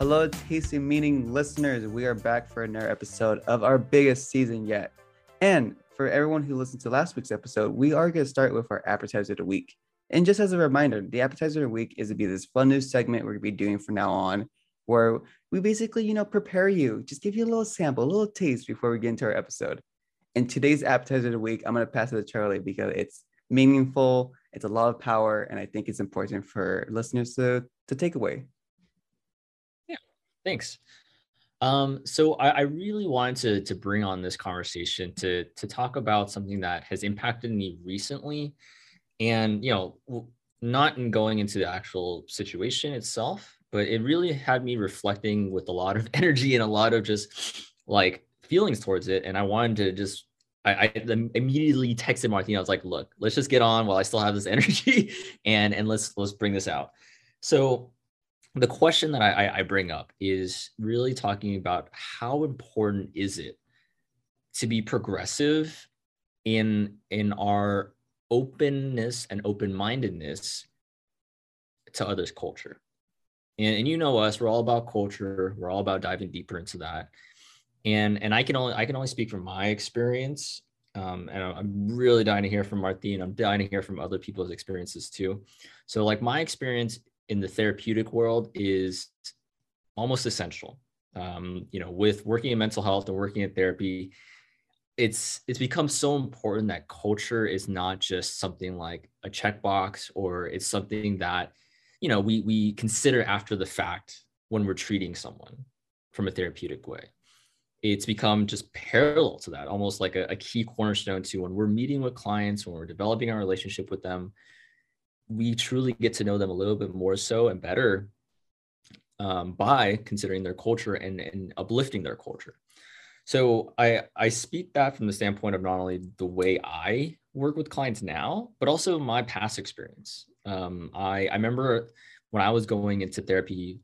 [0.00, 1.86] Hello, Taste of Meaning listeners.
[1.86, 4.94] We are back for another episode of our biggest season yet.
[5.42, 8.66] And for everyone who listened to last week's episode, we are going to start with
[8.70, 9.76] our appetizer of the week.
[10.08, 12.70] And just as a reminder, the appetizer of the week is to be this fun
[12.70, 14.48] new segment we're going to be doing from now on,
[14.86, 15.20] where
[15.52, 18.66] we basically, you know, prepare you, just give you a little sample, a little taste
[18.66, 19.82] before we get into our episode.
[20.34, 23.22] And today's appetizer of the week, I'm going to pass it to Charlie because it's
[23.50, 27.94] meaningful, it's a lot of power, and I think it's important for listeners to, to
[27.94, 28.46] take away.
[30.44, 30.78] Thanks.
[31.60, 35.96] Um, so I, I, really wanted to, to bring on this conversation to, to talk
[35.96, 38.54] about something that has impacted me recently
[39.20, 39.98] and, you know,
[40.62, 45.68] not in going into the actual situation itself, but it really had me reflecting with
[45.68, 49.24] a lot of energy and a lot of just like feelings towards it.
[49.24, 50.26] And I wanted to just
[50.64, 50.92] I, I,
[51.34, 52.58] immediately texted Martina.
[52.58, 55.10] I was like, "Look, let's just get on while I still have this energy,
[55.46, 56.90] and and let's let's bring this out."
[57.40, 57.92] So,
[58.54, 63.58] the question that I, I bring up is really talking about how important is it
[64.54, 65.86] to be progressive
[66.44, 67.94] in in our
[68.30, 70.66] openness and open mindedness
[71.92, 72.80] to others' culture.
[73.58, 75.54] And, and you know us, we're all about culture.
[75.58, 77.08] We're all about diving deeper into that
[77.84, 80.62] and and I can only I can only speak from my experience.
[80.96, 83.22] Um, and I'm really dying to hear from Martine.
[83.22, 85.44] I'm dying to hear from other people's experiences too.
[85.86, 86.98] So like my experience
[87.30, 89.08] in the therapeutic world is
[89.96, 90.78] almost essential.
[91.16, 94.12] Um, you know, with working in mental health and working in therapy,
[94.96, 100.46] it's it's become so important that culture is not just something like a checkbox or
[100.46, 101.52] it's something that
[102.00, 105.64] you know we we consider after the fact when we're treating someone
[106.12, 107.04] from a therapeutic way
[107.82, 111.66] it's become just parallel to that, almost like a, a, key cornerstone to when we're
[111.66, 114.32] meeting with clients, when we're developing our relationship with them,
[115.30, 118.08] we truly get to know them a little bit more so and better
[119.18, 122.54] um, by considering their culture and, and uplifting their culture.
[123.24, 127.56] So I, I speak that from the standpoint of not only the way I work
[127.56, 130.26] with clients now, but also my past experience.
[130.44, 131.90] Um, I, I remember
[132.30, 133.80] when I was going into therapy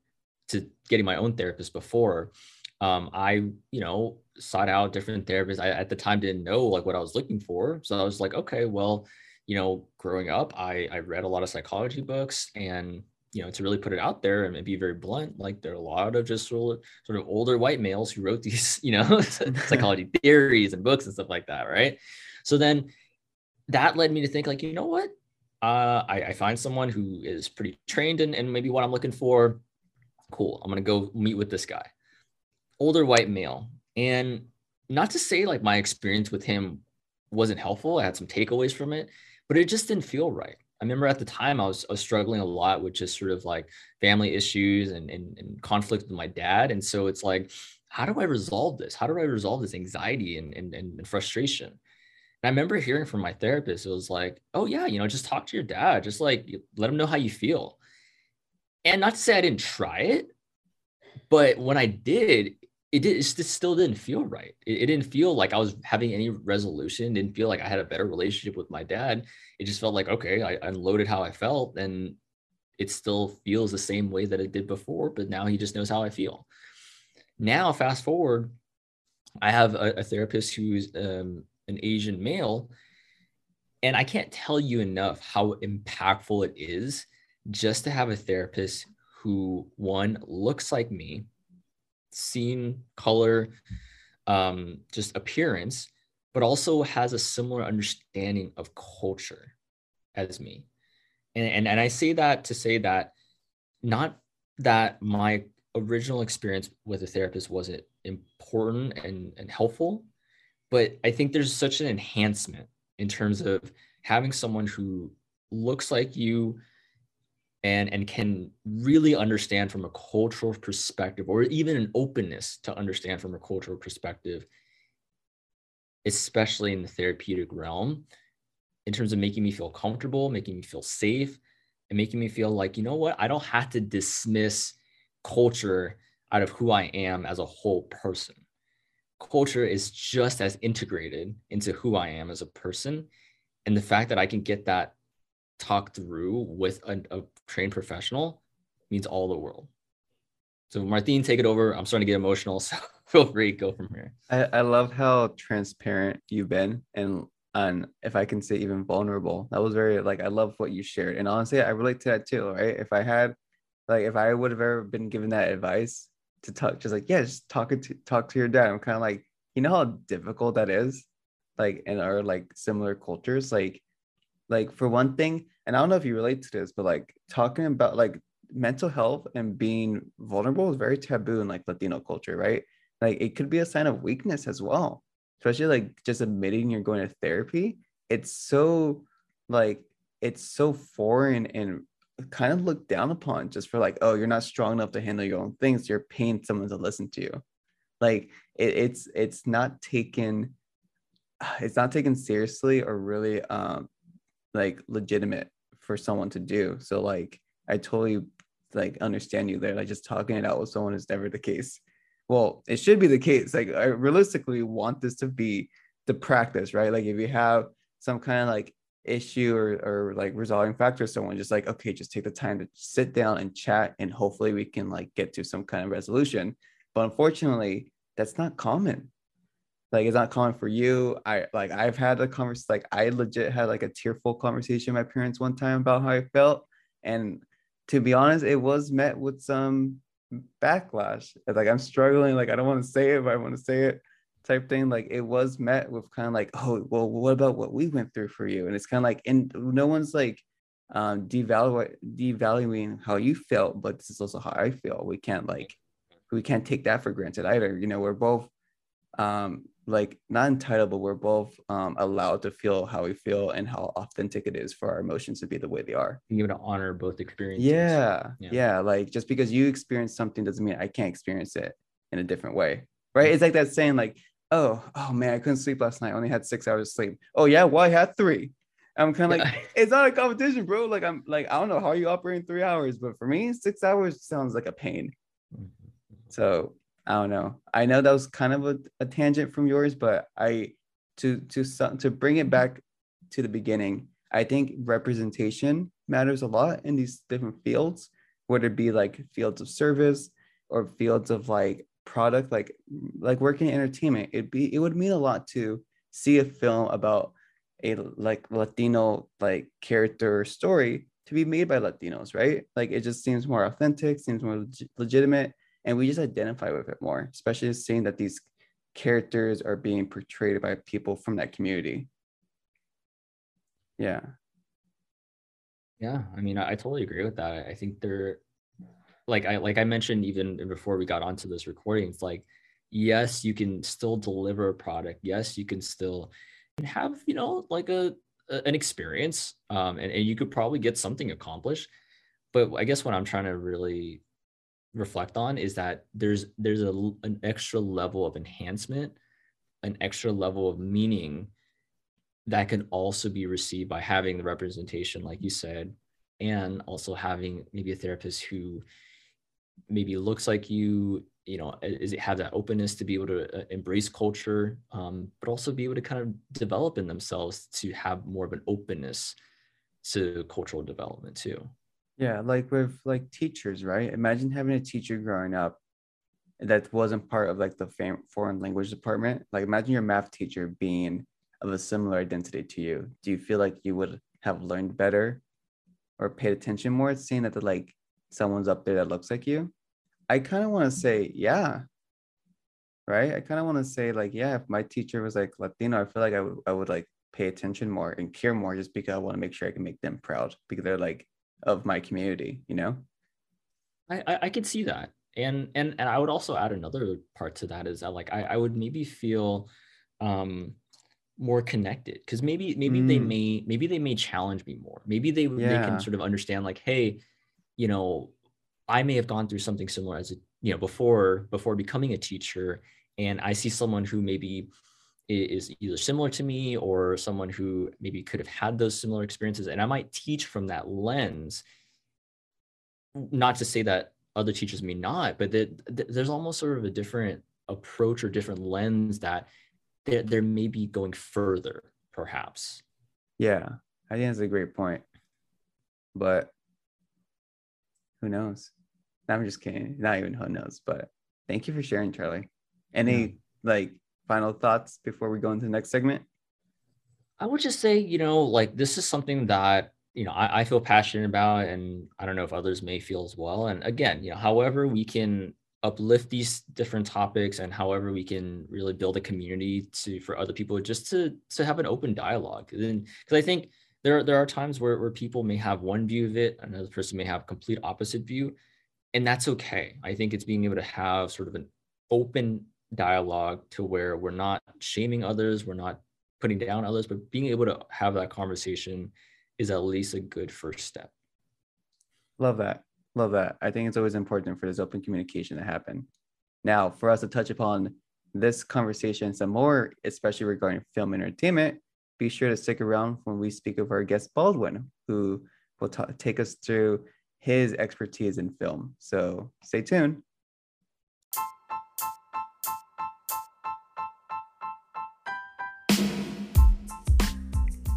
[0.48, 2.32] to getting my own therapist before,
[2.80, 3.30] um, I,
[3.70, 5.60] you know, sought out different therapists.
[5.60, 7.80] I at the time didn't know like what I was looking for.
[7.84, 9.06] So I was like, okay, well,
[9.46, 13.02] you know, growing up, I, I read a lot of psychology books and,
[13.32, 15.76] you know, to really put it out there and be very blunt, like there are
[15.76, 20.10] a lot of just sort of older white males who wrote these, you know, psychology
[20.22, 21.68] theories and books and stuff like that.
[21.68, 21.98] Right.
[22.44, 22.90] So then
[23.68, 25.10] that led me to think like, you know what?
[25.62, 29.12] Uh, I, I find someone who is pretty trained in, in maybe what I'm looking
[29.12, 29.60] for.
[30.30, 30.60] Cool.
[30.62, 31.84] I'm going to go meet with this guy
[32.78, 33.68] older white male.
[33.96, 34.46] And
[34.88, 36.80] not to say like my experience with him
[37.30, 37.98] wasn't helpful.
[37.98, 39.08] I had some takeaways from it,
[39.48, 40.56] but it just didn't feel right.
[40.80, 43.30] I remember at the time I was, I was struggling a lot with just sort
[43.30, 43.66] of like
[44.00, 46.70] family issues and, and, and conflict with my dad.
[46.70, 47.50] And so it's like,
[47.88, 48.94] how do I resolve this?
[48.94, 51.68] How do I resolve this anxiety and, and, and frustration?
[51.68, 51.78] And
[52.44, 55.46] I remember hearing from my therapist, it was like, oh yeah, you know, just talk
[55.46, 57.78] to your dad, just like let him know how you feel.
[58.84, 60.28] And not to say I didn't try it,
[61.30, 62.56] but when I did,
[62.92, 64.54] it, did, it still didn't feel right.
[64.66, 67.14] It, it, didn't feel like I was having any resolution.
[67.14, 69.24] Didn't feel like I had a better relationship with my dad.
[69.58, 72.14] It just felt like okay, I unloaded how I felt, and
[72.78, 75.10] it still feels the same way that it did before.
[75.10, 76.46] But now he just knows how I feel.
[77.38, 78.50] Now, fast forward,
[79.42, 82.70] I have a, a therapist who's um, an Asian male,
[83.82, 87.06] and I can't tell you enough how impactful it is
[87.50, 88.86] just to have a therapist
[89.22, 91.24] who one looks like me
[92.16, 93.50] scene, color,
[94.26, 95.88] um, just appearance,
[96.32, 99.52] but also has a similar understanding of culture
[100.14, 100.66] as me.
[101.34, 103.12] And, and, and I say that to say that
[103.82, 104.18] not
[104.58, 110.04] that my original experience with a therapist wasn't important and, and helpful,
[110.70, 113.60] but I think there's such an enhancement in terms of
[114.02, 115.12] having someone who
[115.52, 116.58] looks like you,
[117.66, 123.20] and and can really understand from a cultural perspective or even an openness to understand
[123.20, 124.46] from a cultural perspective
[126.04, 128.04] especially in the therapeutic realm
[128.86, 131.38] in terms of making me feel comfortable making me feel safe
[131.90, 133.16] and making me feel like you know what?
[133.18, 134.74] I don't have to dismiss
[135.24, 135.98] culture
[136.32, 138.34] out of who i am as a whole person.
[139.30, 143.06] Culture is just as integrated into who i am as a person.
[143.64, 144.94] And the fact that i can get that
[145.58, 148.42] talk through with a, a trained professional
[148.90, 149.68] means all the world.
[150.68, 151.72] So Martine, take it over.
[151.72, 152.76] I'm starting to get emotional, so
[153.06, 154.12] feel free go from here.
[154.30, 159.48] I, I love how transparent you've been and and if I can say even vulnerable.
[159.50, 161.16] That was very like I love what you shared.
[161.16, 162.76] And honestly, I relate to that too, right?
[162.76, 163.34] If I had
[163.88, 166.08] like if I would have ever been given that advice
[166.42, 168.68] to talk, just like yeah, just talk to talk to your dad.
[168.68, 171.04] I'm kind of like, you know how difficult that is,
[171.56, 173.82] like in our like similar cultures, like
[174.48, 177.14] like for one thing, and I don't know if you relate to this, but like
[177.30, 178.18] talking about like
[178.52, 182.62] mental health and being vulnerable is very taboo in like Latino culture, right?
[183.00, 185.02] Like it could be a sign of weakness as well,
[185.40, 187.78] especially like just admitting you're going to therapy.
[188.08, 189.04] It's so
[189.48, 189.82] like
[190.20, 191.82] it's so foreign and
[192.30, 195.24] kind of looked down upon just for like, oh, you're not strong enough to handle
[195.24, 195.88] your own things.
[195.88, 197.42] You're paying someone to listen to you.
[198.00, 200.54] Like it, it's it's not taken
[201.60, 203.88] it's not taken seriously or really um
[204.54, 205.50] like legitimate
[205.86, 206.76] for someone to do.
[206.80, 208.20] So like I totally
[208.74, 209.74] like understand you there.
[209.74, 211.80] Like just talking it out with someone is never the case.
[212.28, 213.54] Well, it should be the case.
[213.54, 215.70] Like I realistically want this to be
[216.06, 216.92] the practice, right?
[216.92, 217.66] Like if you have
[218.00, 218.74] some kind of like
[219.04, 222.68] issue or, or like resolving factor someone just like okay just take the time to
[222.72, 226.56] sit down and chat and hopefully we can like get to some kind of resolution
[226.92, 229.08] but unfortunately that's not common
[229.92, 231.18] like it's not common for you.
[231.24, 235.06] I like i've had a conversation like i legit had like a tearful conversation with
[235.06, 236.66] my parents one time about how i felt
[237.02, 237.42] and
[237.88, 239.96] to be honest it was met with some
[240.62, 241.36] backlash.
[241.46, 243.84] Like i'm struggling like i don't want to say it but i want to say
[243.84, 244.00] it
[244.46, 244.88] type thing.
[244.88, 248.14] Like it was met with kind of like oh well what about what we went
[248.14, 248.66] through for you?
[248.66, 250.40] And it's kind of like and no one's like
[250.94, 255.02] um devaluing devaluing how you felt but this is also how i feel.
[255.04, 255.74] We can't like
[256.32, 257.76] we can't take that for granted either.
[257.76, 258.48] You know we're both
[259.18, 263.68] um like not entitled but we're both um allowed to feel how we feel and
[263.68, 266.54] how authentic it is for our emotions to be the way they are being able
[266.54, 270.76] to honor both experiences yeah, yeah yeah like just because you experience something doesn't mean
[270.80, 271.72] i can't experience it
[272.12, 272.82] in a different way
[273.14, 274.16] right it's like that saying like
[274.50, 276.10] oh, oh man, I couldn't sleep last night.
[276.10, 277.18] I only had six hours of sleep.
[277.34, 278.52] Oh yeah, well I had three.
[278.96, 280.86] I'm kind of like, it's not a competition, bro.
[280.86, 283.82] Like I'm like, I don't know how you operating three hours, but for me, six
[283.82, 285.12] hours sounds like a pain.
[285.54, 285.66] Mm-hmm.
[286.28, 286.74] So
[287.06, 287.60] I don't know.
[287.72, 290.72] I know that was kind of a, a tangent from yours, but I
[291.18, 291.64] to to
[291.98, 292.80] to bring it back
[293.32, 298.10] to the beginning, I think representation matters a lot in these different fields,
[298.46, 300.30] whether it be like fields of service
[300.68, 302.72] or fields of like product like
[303.18, 304.30] like working in entertainment.
[304.32, 307.32] It'd be it would mean a lot to see a film about
[307.84, 312.64] a like latino like character story to be made by latinos right?
[312.74, 315.52] Like it just seems more authentic seems more leg- legitimate
[315.86, 318.40] and we just identify with it more especially seeing that these
[318.94, 322.08] characters are being portrayed by people from that community
[323.98, 324.20] yeah
[326.00, 328.38] yeah i mean i, I totally agree with that i think they're
[329.28, 332.44] like I like I mentioned even before we got onto this recording, it's like
[332.90, 335.20] yes, you can still deliver a product.
[335.22, 336.30] Yes, you can still
[336.84, 338.14] have you know like a,
[338.50, 341.88] a an experience, um, and, and you could probably get something accomplished.
[342.52, 344.22] But I guess what I'm trying to really
[344.96, 346.90] reflect on is that there's there's a,
[347.22, 349.12] an extra level of enhancement,
[349.82, 351.48] an extra level of meaning
[352.48, 355.92] that can also be received by having the representation, like you said,
[356.40, 358.82] and also having maybe a therapist who
[359.88, 363.56] maybe looks like you you know is it have that openness to be able to
[363.56, 367.92] uh, embrace culture um, but also be able to kind of develop in themselves to
[367.92, 369.36] have more of an openness
[370.02, 371.68] to cultural development too
[372.18, 374.12] yeah like with like teachers right?
[374.12, 375.78] Imagine having a teacher growing up
[376.60, 379.42] that wasn't part of like the fam- foreign language department.
[379.52, 381.26] Like imagine your math teacher being
[381.62, 383.10] of a similar identity to you.
[383.22, 385.42] Do you feel like you would have learned better
[386.18, 387.92] or paid attention more seeing that the like
[388.30, 389.72] someone's up there that looks like you?
[390.28, 391.82] I kind of want to say yeah.
[393.06, 393.34] Right?
[393.34, 396.04] I kind of want to say like yeah if my teacher was like latino i
[396.04, 399.14] feel like I would I would like pay attention more and care more just because
[399.14, 401.26] i want to make sure i can make them proud because they're like
[401.66, 402.96] of my community you know
[404.10, 407.56] i i, I could see that and and and i would also add another part
[407.56, 409.68] to that is that like i, I would maybe feel
[410.20, 410.72] um
[411.38, 413.08] more connected because maybe maybe mm.
[413.08, 415.68] they may maybe they may challenge me more maybe they yeah.
[415.68, 417.18] they can sort of understand like hey
[417.76, 418.30] you know,
[418.88, 422.18] I may have gone through something similar as a, you know, before before becoming a
[422.18, 422.82] teacher,
[423.18, 424.68] and I see someone who maybe
[425.28, 429.66] is either similar to me or someone who maybe could have had those similar experiences,
[429.66, 431.64] and I might teach from that lens.
[433.14, 436.90] Not to say that other teachers may not, but that there's almost sort of a
[436.90, 439.48] different approach or different lens that
[440.04, 442.82] there, there may be going further, perhaps.
[443.38, 443.68] Yeah,
[444.10, 445.02] I think that's a great point.
[446.14, 446.52] But
[448.20, 448.70] who knows?
[449.28, 449.96] I'm just kidding.
[449.98, 451.10] Not even who knows, but
[451.48, 452.48] thank you for sharing, Charlie.
[452.94, 453.28] Any yeah.
[453.64, 453.92] like
[454.26, 456.22] final thoughts before we go into the next segment?
[457.38, 460.64] I would just say, you know, like this is something that you know I, I
[460.64, 463.66] feel passionate about and i don't know if others may feel as well.
[463.68, 465.52] And again you know however we can
[465.82, 470.54] uplift these different topics and however we can really build a community to for other
[470.54, 472.70] people just to to have an open dialogue.
[472.72, 473.68] Then because i think
[474.02, 477.18] there there are times where, where people may have one view of it another person
[477.18, 478.54] may have complete opposite view
[479.16, 479.94] and that's okay.
[480.02, 481.68] I think it's being able to have sort of an
[482.10, 486.00] open dialogue to where we're not shaming others we're not
[486.40, 489.10] putting down others but being able to have that conversation
[489.58, 491.10] is at least a good first step.
[492.38, 492.82] Love that.
[493.14, 493.56] Love that.
[493.62, 496.06] I think it's always important for this open communication to happen.
[496.64, 497.94] Now for us to touch upon
[498.34, 501.78] this conversation some more especially regarding film entertainment
[502.18, 505.42] be sure to stick around when we speak of our guest baldwin who
[505.80, 507.02] will t- take us through
[507.40, 508.94] his expertise in film.
[508.98, 510.22] So stay tuned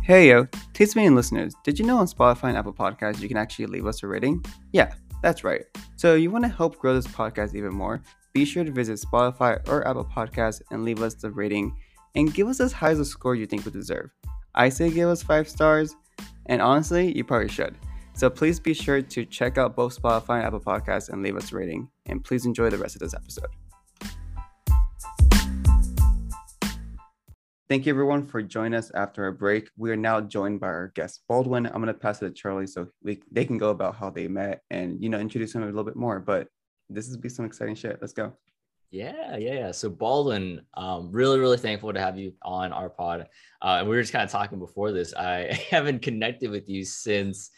[0.09, 3.27] Hey yo, Taste of Meaning listeners, did you know on Spotify and Apple Podcasts you
[3.27, 4.43] can actually leave us a rating?
[4.71, 5.61] Yeah, that's right.
[5.97, 8.01] So you want to help grow this podcast even more?
[8.33, 11.77] Be sure to visit Spotify or Apple Podcasts and leave us the rating
[12.15, 14.09] and give us as high as a score you think we deserve.
[14.55, 15.95] I say give us five stars,
[16.47, 17.75] and honestly, you probably should.
[18.15, 21.51] So please be sure to check out both Spotify and Apple Podcasts and leave us
[21.51, 21.87] a rating.
[22.07, 23.49] And please enjoy the rest of this episode.
[27.69, 29.69] Thank you everyone for joining us after a break.
[29.77, 31.67] We are now joined by our guest Baldwin.
[31.67, 34.63] I'm gonna pass it to Charlie so we they can go about how they met
[34.71, 36.19] and you know introduce him a little bit more.
[36.19, 36.47] But
[36.89, 37.99] this is be some exciting shit.
[38.01, 38.33] Let's go.
[38.89, 39.71] Yeah, yeah, yeah.
[39.71, 43.27] So Baldwin, um, really, really thankful to have you on our pod.
[43.61, 45.13] Uh, and we were just kind of talking before this.
[45.13, 47.51] I haven't connected with you since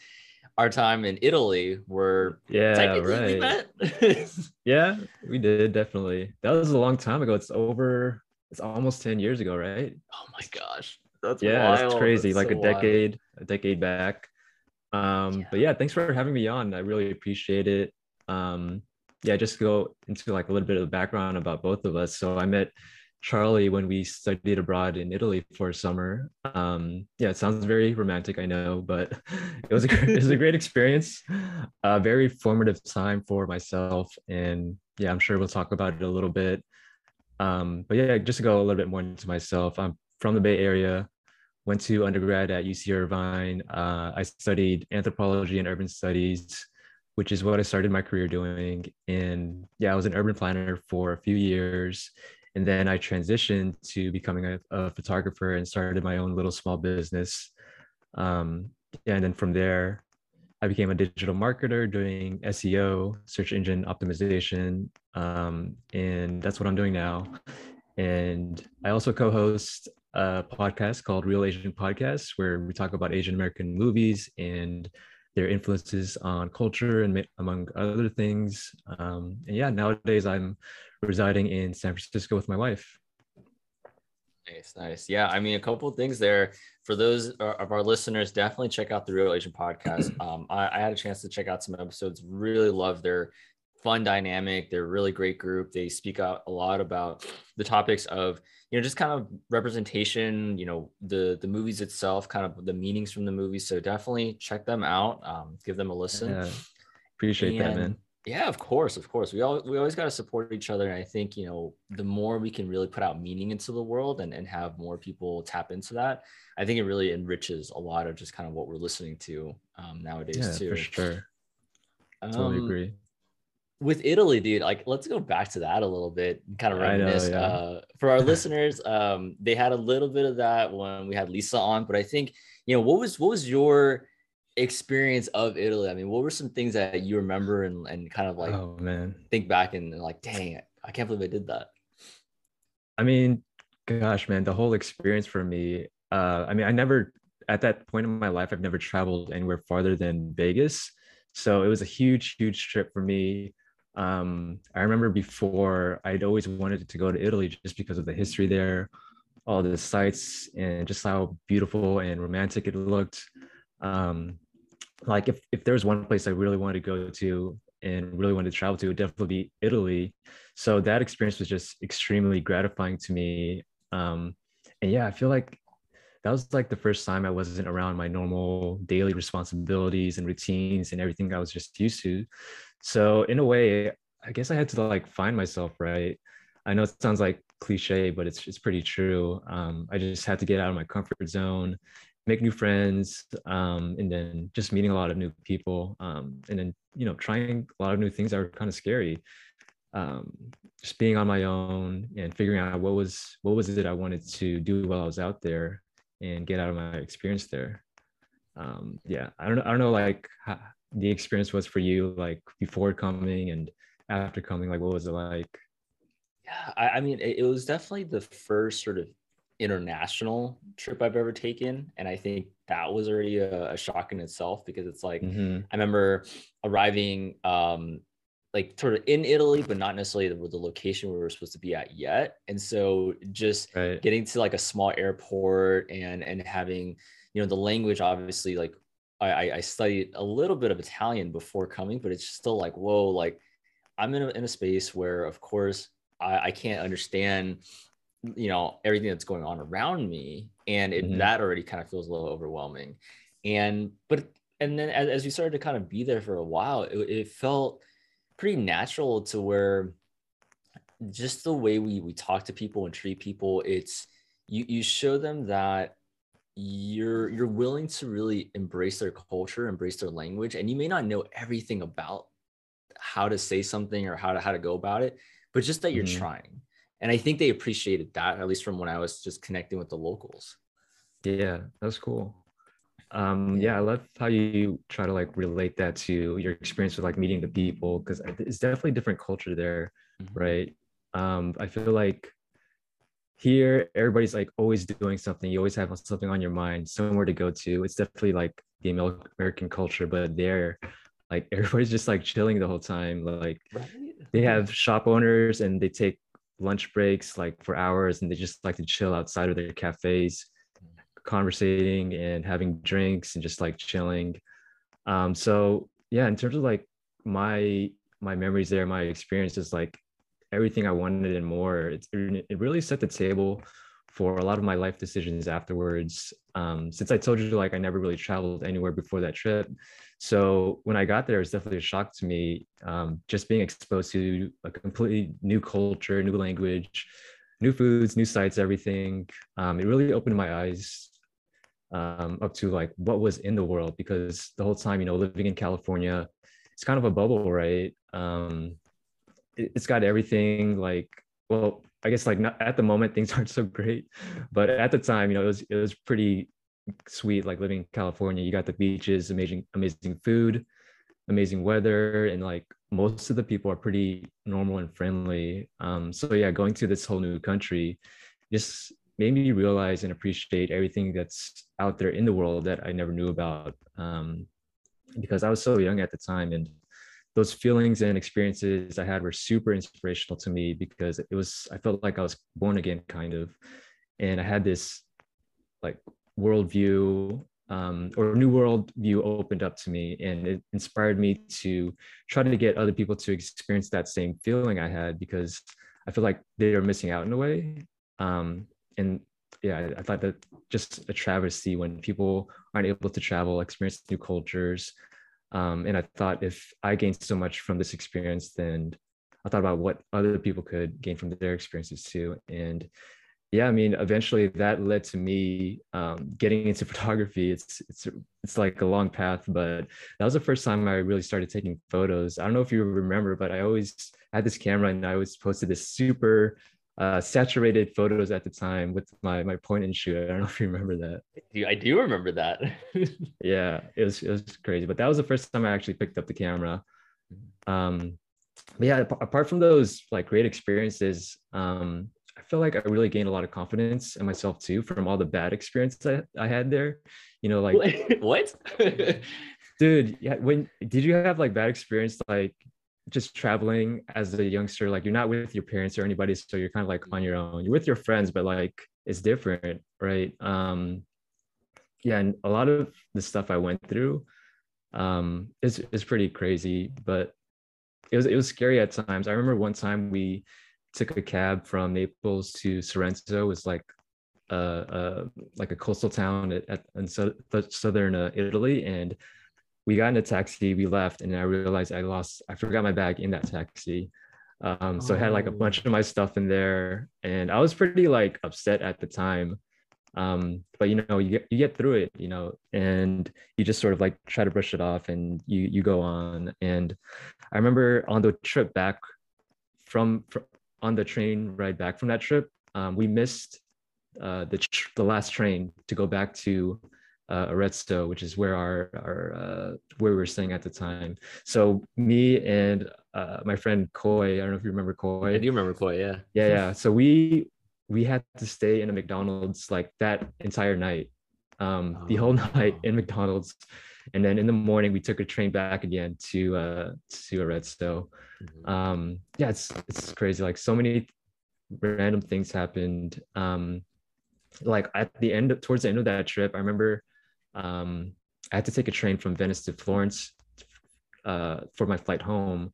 [0.58, 3.64] our time in Italy, where yeah, right.
[4.66, 6.34] yeah, we did definitely.
[6.42, 7.32] That was a long time ago.
[7.32, 8.22] It's over
[8.52, 9.96] it's almost 10 years ago, right?
[10.12, 11.00] Oh my gosh.
[11.22, 11.80] That's yeah, wild.
[11.80, 12.32] that's crazy.
[12.32, 13.42] That's like so a decade, wild.
[13.42, 14.28] a decade back.
[14.92, 15.46] Um, yeah.
[15.50, 16.74] but yeah, thanks for having me on.
[16.74, 17.94] I really appreciate it.
[18.28, 18.82] Um,
[19.24, 22.18] yeah, just go into like a little bit of the background about both of us.
[22.18, 22.70] So I met
[23.22, 26.30] Charlie when we studied abroad in Italy for a summer.
[26.54, 29.12] Um, yeah, it sounds very romantic, I know, but
[29.70, 31.22] it was a it was a great experience,
[31.82, 36.08] a very formative time for myself, and yeah, I'm sure we'll talk about it a
[36.08, 36.62] little bit.
[37.42, 40.40] Um, but yeah, just to go a little bit more into myself, I'm from the
[40.40, 41.08] Bay Area,
[41.64, 43.62] went to undergrad at UC Irvine.
[43.68, 46.64] Uh, I studied anthropology and urban studies,
[47.16, 48.84] which is what I started my career doing.
[49.08, 52.12] And yeah, I was an urban planner for a few years.
[52.54, 56.76] And then I transitioned to becoming a, a photographer and started my own little small
[56.76, 57.50] business.
[58.14, 58.70] Um,
[59.06, 60.04] and then from there,
[60.62, 66.76] I became a digital marketer doing SEO, search engine optimization, um, and that's what I'm
[66.76, 67.24] doing now.
[67.96, 73.34] And I also co-host a podcast called Reel Asian Podcast, where we talk about Asian
[73.34, 74.88] American movies and
[75.34, 78.70] their influences on culture and among other things.
[79.00, 80.56] Um, and yeah, nowadays I'm
[81.02, 83.00] residing in San Francisco with my wife.
[84.48, 85.08] Nice, nice.
[85.08, 86.52] Yeah, I mean, a couple of things there
[86.84, 88.32] for those of our listeners.
[88.32, 90.14] Definitely check out the Reel Asian podcast.
[90.22, 92.22] Um, I, I, had a chance to check out some episodes.
[92.24, 93.32] Really love their
[93.82, 94.70] fun dynamic.
[94.70, 95.72] They're a really great group.
[95.72, 100.58] They speak out a lot about the topics of you know just kind of representation.
[100.58, 103.66] You know the the movies itself, kind of the meanings from the movies.
[103.66, 105.20] So definitely check them out.
[105.24, 106.30] Um, give them a listen.
[106.30, 106.48] Yeah,
[107.16, 109.32] appreciate and, that, man yeah, of course, of course.
[109.32, 112.04] We all we always got to support each other, and I think you know the
[112.04, 115.42] more we can really put out meaning into the world and and have more people
[115.42, 116.22] tap into that,
[116.56, 119.54] I think it really enriches a lot of just kind of what we're listening to
[119.76, 120.70] um, nowadays yeah, too.
[120.70, 121.26] For sure,
[122.22, 122.92] totally um, agree.
[123.80, 127.28] With Italy, dude, like let's go back to that a little bit, kind of reminisce.
[127.28, 127.46] Know, yeah.
[127.46, 131.28] uh, for our listeners, um, they had a little bit of that when we had
[131.28, 132.34] Lisa on, but I think
[132.66, 134.06] you know what was what was your
[134.56, 135.88] experience of Italy?
[135.88, 138.76] I mean, what were some things that you remember and, and kind of like oh
[138.80, 141.68] man think back and like, dang, I can't believe I did that.
[142.98, 143.42] I mean,
[143.86, 145.86] gosh, man, the whole experience for me.
[146.10, 147.12] Uh, I mean, I never
[147.48, 150.92] at that point in my life, I've never traveled anywhere farther than Vegas.
[151.32, 153.54] So it was a huge, huge trip for me.
[153.94, 158.12] Um, I remember before I'd always wanted to go to Italy just because of the
[158.12, 158.88] history there,
[159.46, 163.24] all the sights, and just how beautiful and romantic it looked.
[163.80, 164.38] Um,
[165.06, 168.52] like if, if there's one place I really wanted to go to and really wanted
[168.52, 170.14] to travel to, it would definitely be Italy.
[170.54, 173.64] So that experience was just extremely gratifying to me.
[173.90, 174.34] Um,
[174.80, 175.58] and yeah, I feel like
[176.22, 180.92] that was like the first time I wasn't around my normal daily responsibilities and routines
[180.92, 182.24] and everything I was just used to.
[182.82, 183.90] So in a way,
[184.24, 186.18] I guess I had to like find myself, right?
[186.64, 189.40] I know it sounds like cliche, but it's it's pretty true.
[189.48, 191.76] Um, I just had to get out of my comfort zone
[192.26, 196.58] make new friends um, and then just meeting a lot of new people um, and
[196.58, 199.22] then you know trying a lot of new things that were kind of scary
[199.94, 200.32] um,
[200.80, 204.26] just being on my own and figuring out what was what was it i wanted
[204.26, 205.82] to do while i was out there
[206.20, 207.82] and get out of my experience there.
[208.56, 210.28] Um, yeah i don't know i don't know like
[210.94, 213.70] the experience was for you like before coming and
[214.10, 215.48] after coming like what was it like?
[216.44, 219.08] Yeah i, I mean it, it was definitely the first sort of
[219.62, 221.90] international trip I've ever taken.
[221.96, 225.60] And I think that was already a, a shock in itself because it's like, mm-hmm.
[225.70, 226.24] I remember
[226.64, 228.00] arriving um,
[228.54, 231.58] like sort of in Italy, but not necessarily the, the location we were supposed to
[231.58, 232.36] be at yet.
[232.48, 234.00] And so just right.
[234.02, 236.96] getting to like a small airport and, and having,
[237.32, 238.74] you know, the language, obviously like
[239.20, 243.04] I, I studied a little bit of Italian before coming, but it's still like, whoa,
[243.08, 243.38] like
[243.96, 245.88] I'm in a, in a space where of course
[246.20, 247.58] I, I can't understand
[248.36, 251.18] you know everything that's going on around me and it, mm-hmm.
[251.18, 252.94] that already kind of feels a little overwhelming
[253.44, 256.44] and but and then as, as we started to kind of be there for a
[256.44, 257.80] while it, it felt
[258.36, 259.92] pretty natural to where
[261.10, 264.06] just the way we we talk to people and treat people it's
[264.46, 265.96] you you show them that
[266.54, 271.04] you're you're willing to really embrace their culture embrace their language and you may not
[271.04, 272.26] know everything about
[272.98, 275.18] how to say something or how to how to go about it
[275.52, 276.18] but just that you're mm-hmm.
[276.18, 276.60] trying
[277.02, 279.88] and I think they appreciated that at least from when I was just connecting with
[279.88, 280.56] the locals.
[281.24, 282.34] Yeah, that's cool.
[283.10, 287.04] Um, yeah, I love how you try to like relate that to your experience with
[287.04, 289.92] like meeting the people because it's definitely different culture there,
[290.22, 290.38] mm-hmm.
[290.38, 290.76] right?
[291.12, 292.32] Um, I feel like
[293.36, 295.50] here everybody's like always doing something.
[295.50, 297.84] You always have something on your mind, somewhere to go to.
[297.84, 298.90] It's definitely like the
[299.38, 300.78] American culture, but there,
[301.32, 303.24] like everybody's just like chilling the whole time.
[303.24, 303.88] Like right.
[304.32, 306.18] they have shop owners and they take
[306.58, 310.46] lunch breaks like for hours and they just like to chill outside of their cafes
[311.24, 314.34] conversating and having drinks and just like chilling.
[315.06, 316.86] Um so yeah in terms of like
[317.24, 319.96] my my memories there my experiences like
[320.52, 321.88] everything i wanted and more.
[321.88, 323.62] It's, it really set the table
[324.08, 327.78] for a lot of my life decisions afterwards um, since i told you like i
[327.78, 329.70] never really traveled anywhere before that trip
[330.22, 332.68] so when I got there, it was definitely a shock to me.
[332.84, 337.08] Um, just being exposed to a completely new culture, new language,
[337.60, 339.28] new foods, new sites, everything.
[339.56, 341.10] Um, it really opened my eyes
[341.90, 345.16] um, up to like what was in the world because the whole time, you know,
[345.16, 346.28] living in California,
[346.72, 347.92] it's kind of a bubble, right?
[348.12, 348.76] Um,
[349.56, 351.08] it, it's got everything like,
[351.50, 354.06] well, I guess like not, at the moment things aren't so great,
[354.52, 356.48] but at the time, you know, it was it was pretty
[357.08, 360.66] sweet like living in california you got the beaches amazing amazing food
[361.28, 365.68] amazing weather and like most of the people are pretty normal and friendly.
[365.80, 367.98] Um, so yeah going to this whole new country
[368.52, 372.92] just made me realize and appreciate everything that's out there in the world that i
[372.92, 374.46] never knew about um,
[375.20, 376.68] because i was so young at the time and
[377.34, 381.78] those feelings and experiences i had were super inspirational to me because it was i
[381.78, 383.50] felt like i was born again kind of.
[384.18, 385.02] And i had this
[385.82, 385.98] like
[386.38, 391.94] worldview um, or new worldview opened up to me and it inspired me to
[392.28, 395.62] try to get other people to experience that same feeling i had because
[396.06, 397.86] i feel like they are missing out in a way.
[398.18, 398.66] Um,
[398.98, 399.20] and
[399.62, 400.36] yeah i thought that
[400.70, 404.92] just a travesty when people aren't able to travel experience new cultures
[405.52, 408.94] um, and i thought if i gained so much from this experience then
[409.44, 412.88] i thought about what other people could gain from their experiences too and
[413.52, 417.52] yeah, I mean, eventually that led to me um, getting into photography.
[417.52, 418.08] It's it's
[418.42, 419.86] it's like a long path, but
[420.18, 422.38] that was the first time I really started taking photos.
[422.38, 423.94] I don't know if you remember, but I always
[424.32, 426.56] had this camera and I always posted this super
[426.98, 430.24] uh, saturated photos at the time with my my point and shoot.
[430.24, 431.66] I don't know if you remember that.
[431.66, 432.60] I do remember that.
[433.42, 436.18] yeah, it was it was crazy, but that was the first time I actually picked
[436.18, 436.82] up the camera.
[437.66, 438.18] Um,
[438.78, 443.28] but yeah, apart from those like great experiences, um, I feel like I really gained
[443.28, 446.70] a lot of confidence in myself too from all the bad experiences I, I had
[446.70, 446.98] there.
[447.40, 448.54] You know, like what?
[449.78, 450.36] dude, yeah.
[450.36, 452.54] When did you have like bad experience like
[453.08, 454.90] just traveling as a youngster?
[454.90, 457.36] Like you're not with your parents or anybody, so you're kind of like on your
[457.36, 457.64] own.
[457.64, 458.74] You're with your friends, but like
[459.06, 460.32] it's different, right?
[460.40, 461.02] Um,
[462.04, 464.24] yeah, and a lot of the stuff I went through
[464.94, 467.32] um is is pretty crazy, but
[468.10, 469.26] it was it was scary at times.
[469.26, 470.44] I remember one time we
[470.92, 473.42] took a cab from Naples to Sorrento.
[473.42, 473.84] It was like
[474.50, 475.24] a,
[475.56, 477.32] like a coastal town at, at in so,
[477.70, 479.16] southern uh, Italy, and
[479.86, 480.74] we got in a taxi.
[480.74, 482.42] We left, and I realized I lost.
[482.48, 484.10] I forgot my bag in that taxi.
[484.60, 485.16] Um, so oh.
[485.16, 488.38] I had like a bunch of my stuff in there, and I was pretty like
[488.44, 489.58] upset at the time.
[490.14, 493.80] um, but you know you get you get through it you know and you just
[493.80, 496.96] sort of like try to brush it off and you you go on and
[497.52, 498.98] i remember on the trip back
[499.86, 500.44] from, from
[500.82, 503.60] on the train ride back from that trip um, we missed
[504.20, 506.78] uh, the tr- the last train to go back to
[507.32, 511.16] uh, Arezzo, which is where our our uh, where we were staying at the time.
[511.44, 515.34] So me and uh, my friend Koi, I don't know if you remember Koi.
[515.34, 516.16] I do remember Koi, yeah.
[516.34, 516.72] Yeah, yeah.
[516.72, 517.48] So we
[517.88, 521.10] we had to stay in a McDonald's like that entire night,
[521.58, 522.06] um, oh.
[522.06, 523.54] the whole night in McDonald's,
[524.12, 526.90] and then in the morning we took a train back again to uh
[527.28, 528.10] to Arezzo.
[528.42, 528.70] Mm-hmm.
[528.70, 530.42] Um, yeah, it's it's crazy.
[530.42, 531.08] Like so many
[531.80, 533.22] random things happened.
[533.34, 533.84] Um,
[534.60, 537.02] like at the end, towards the end of that trip, I remember
[537.54, 538.12] um,
[538.50, 540.32] I had to take a train from Venice to Florence
[541.24, 542.72] uh, for my flight home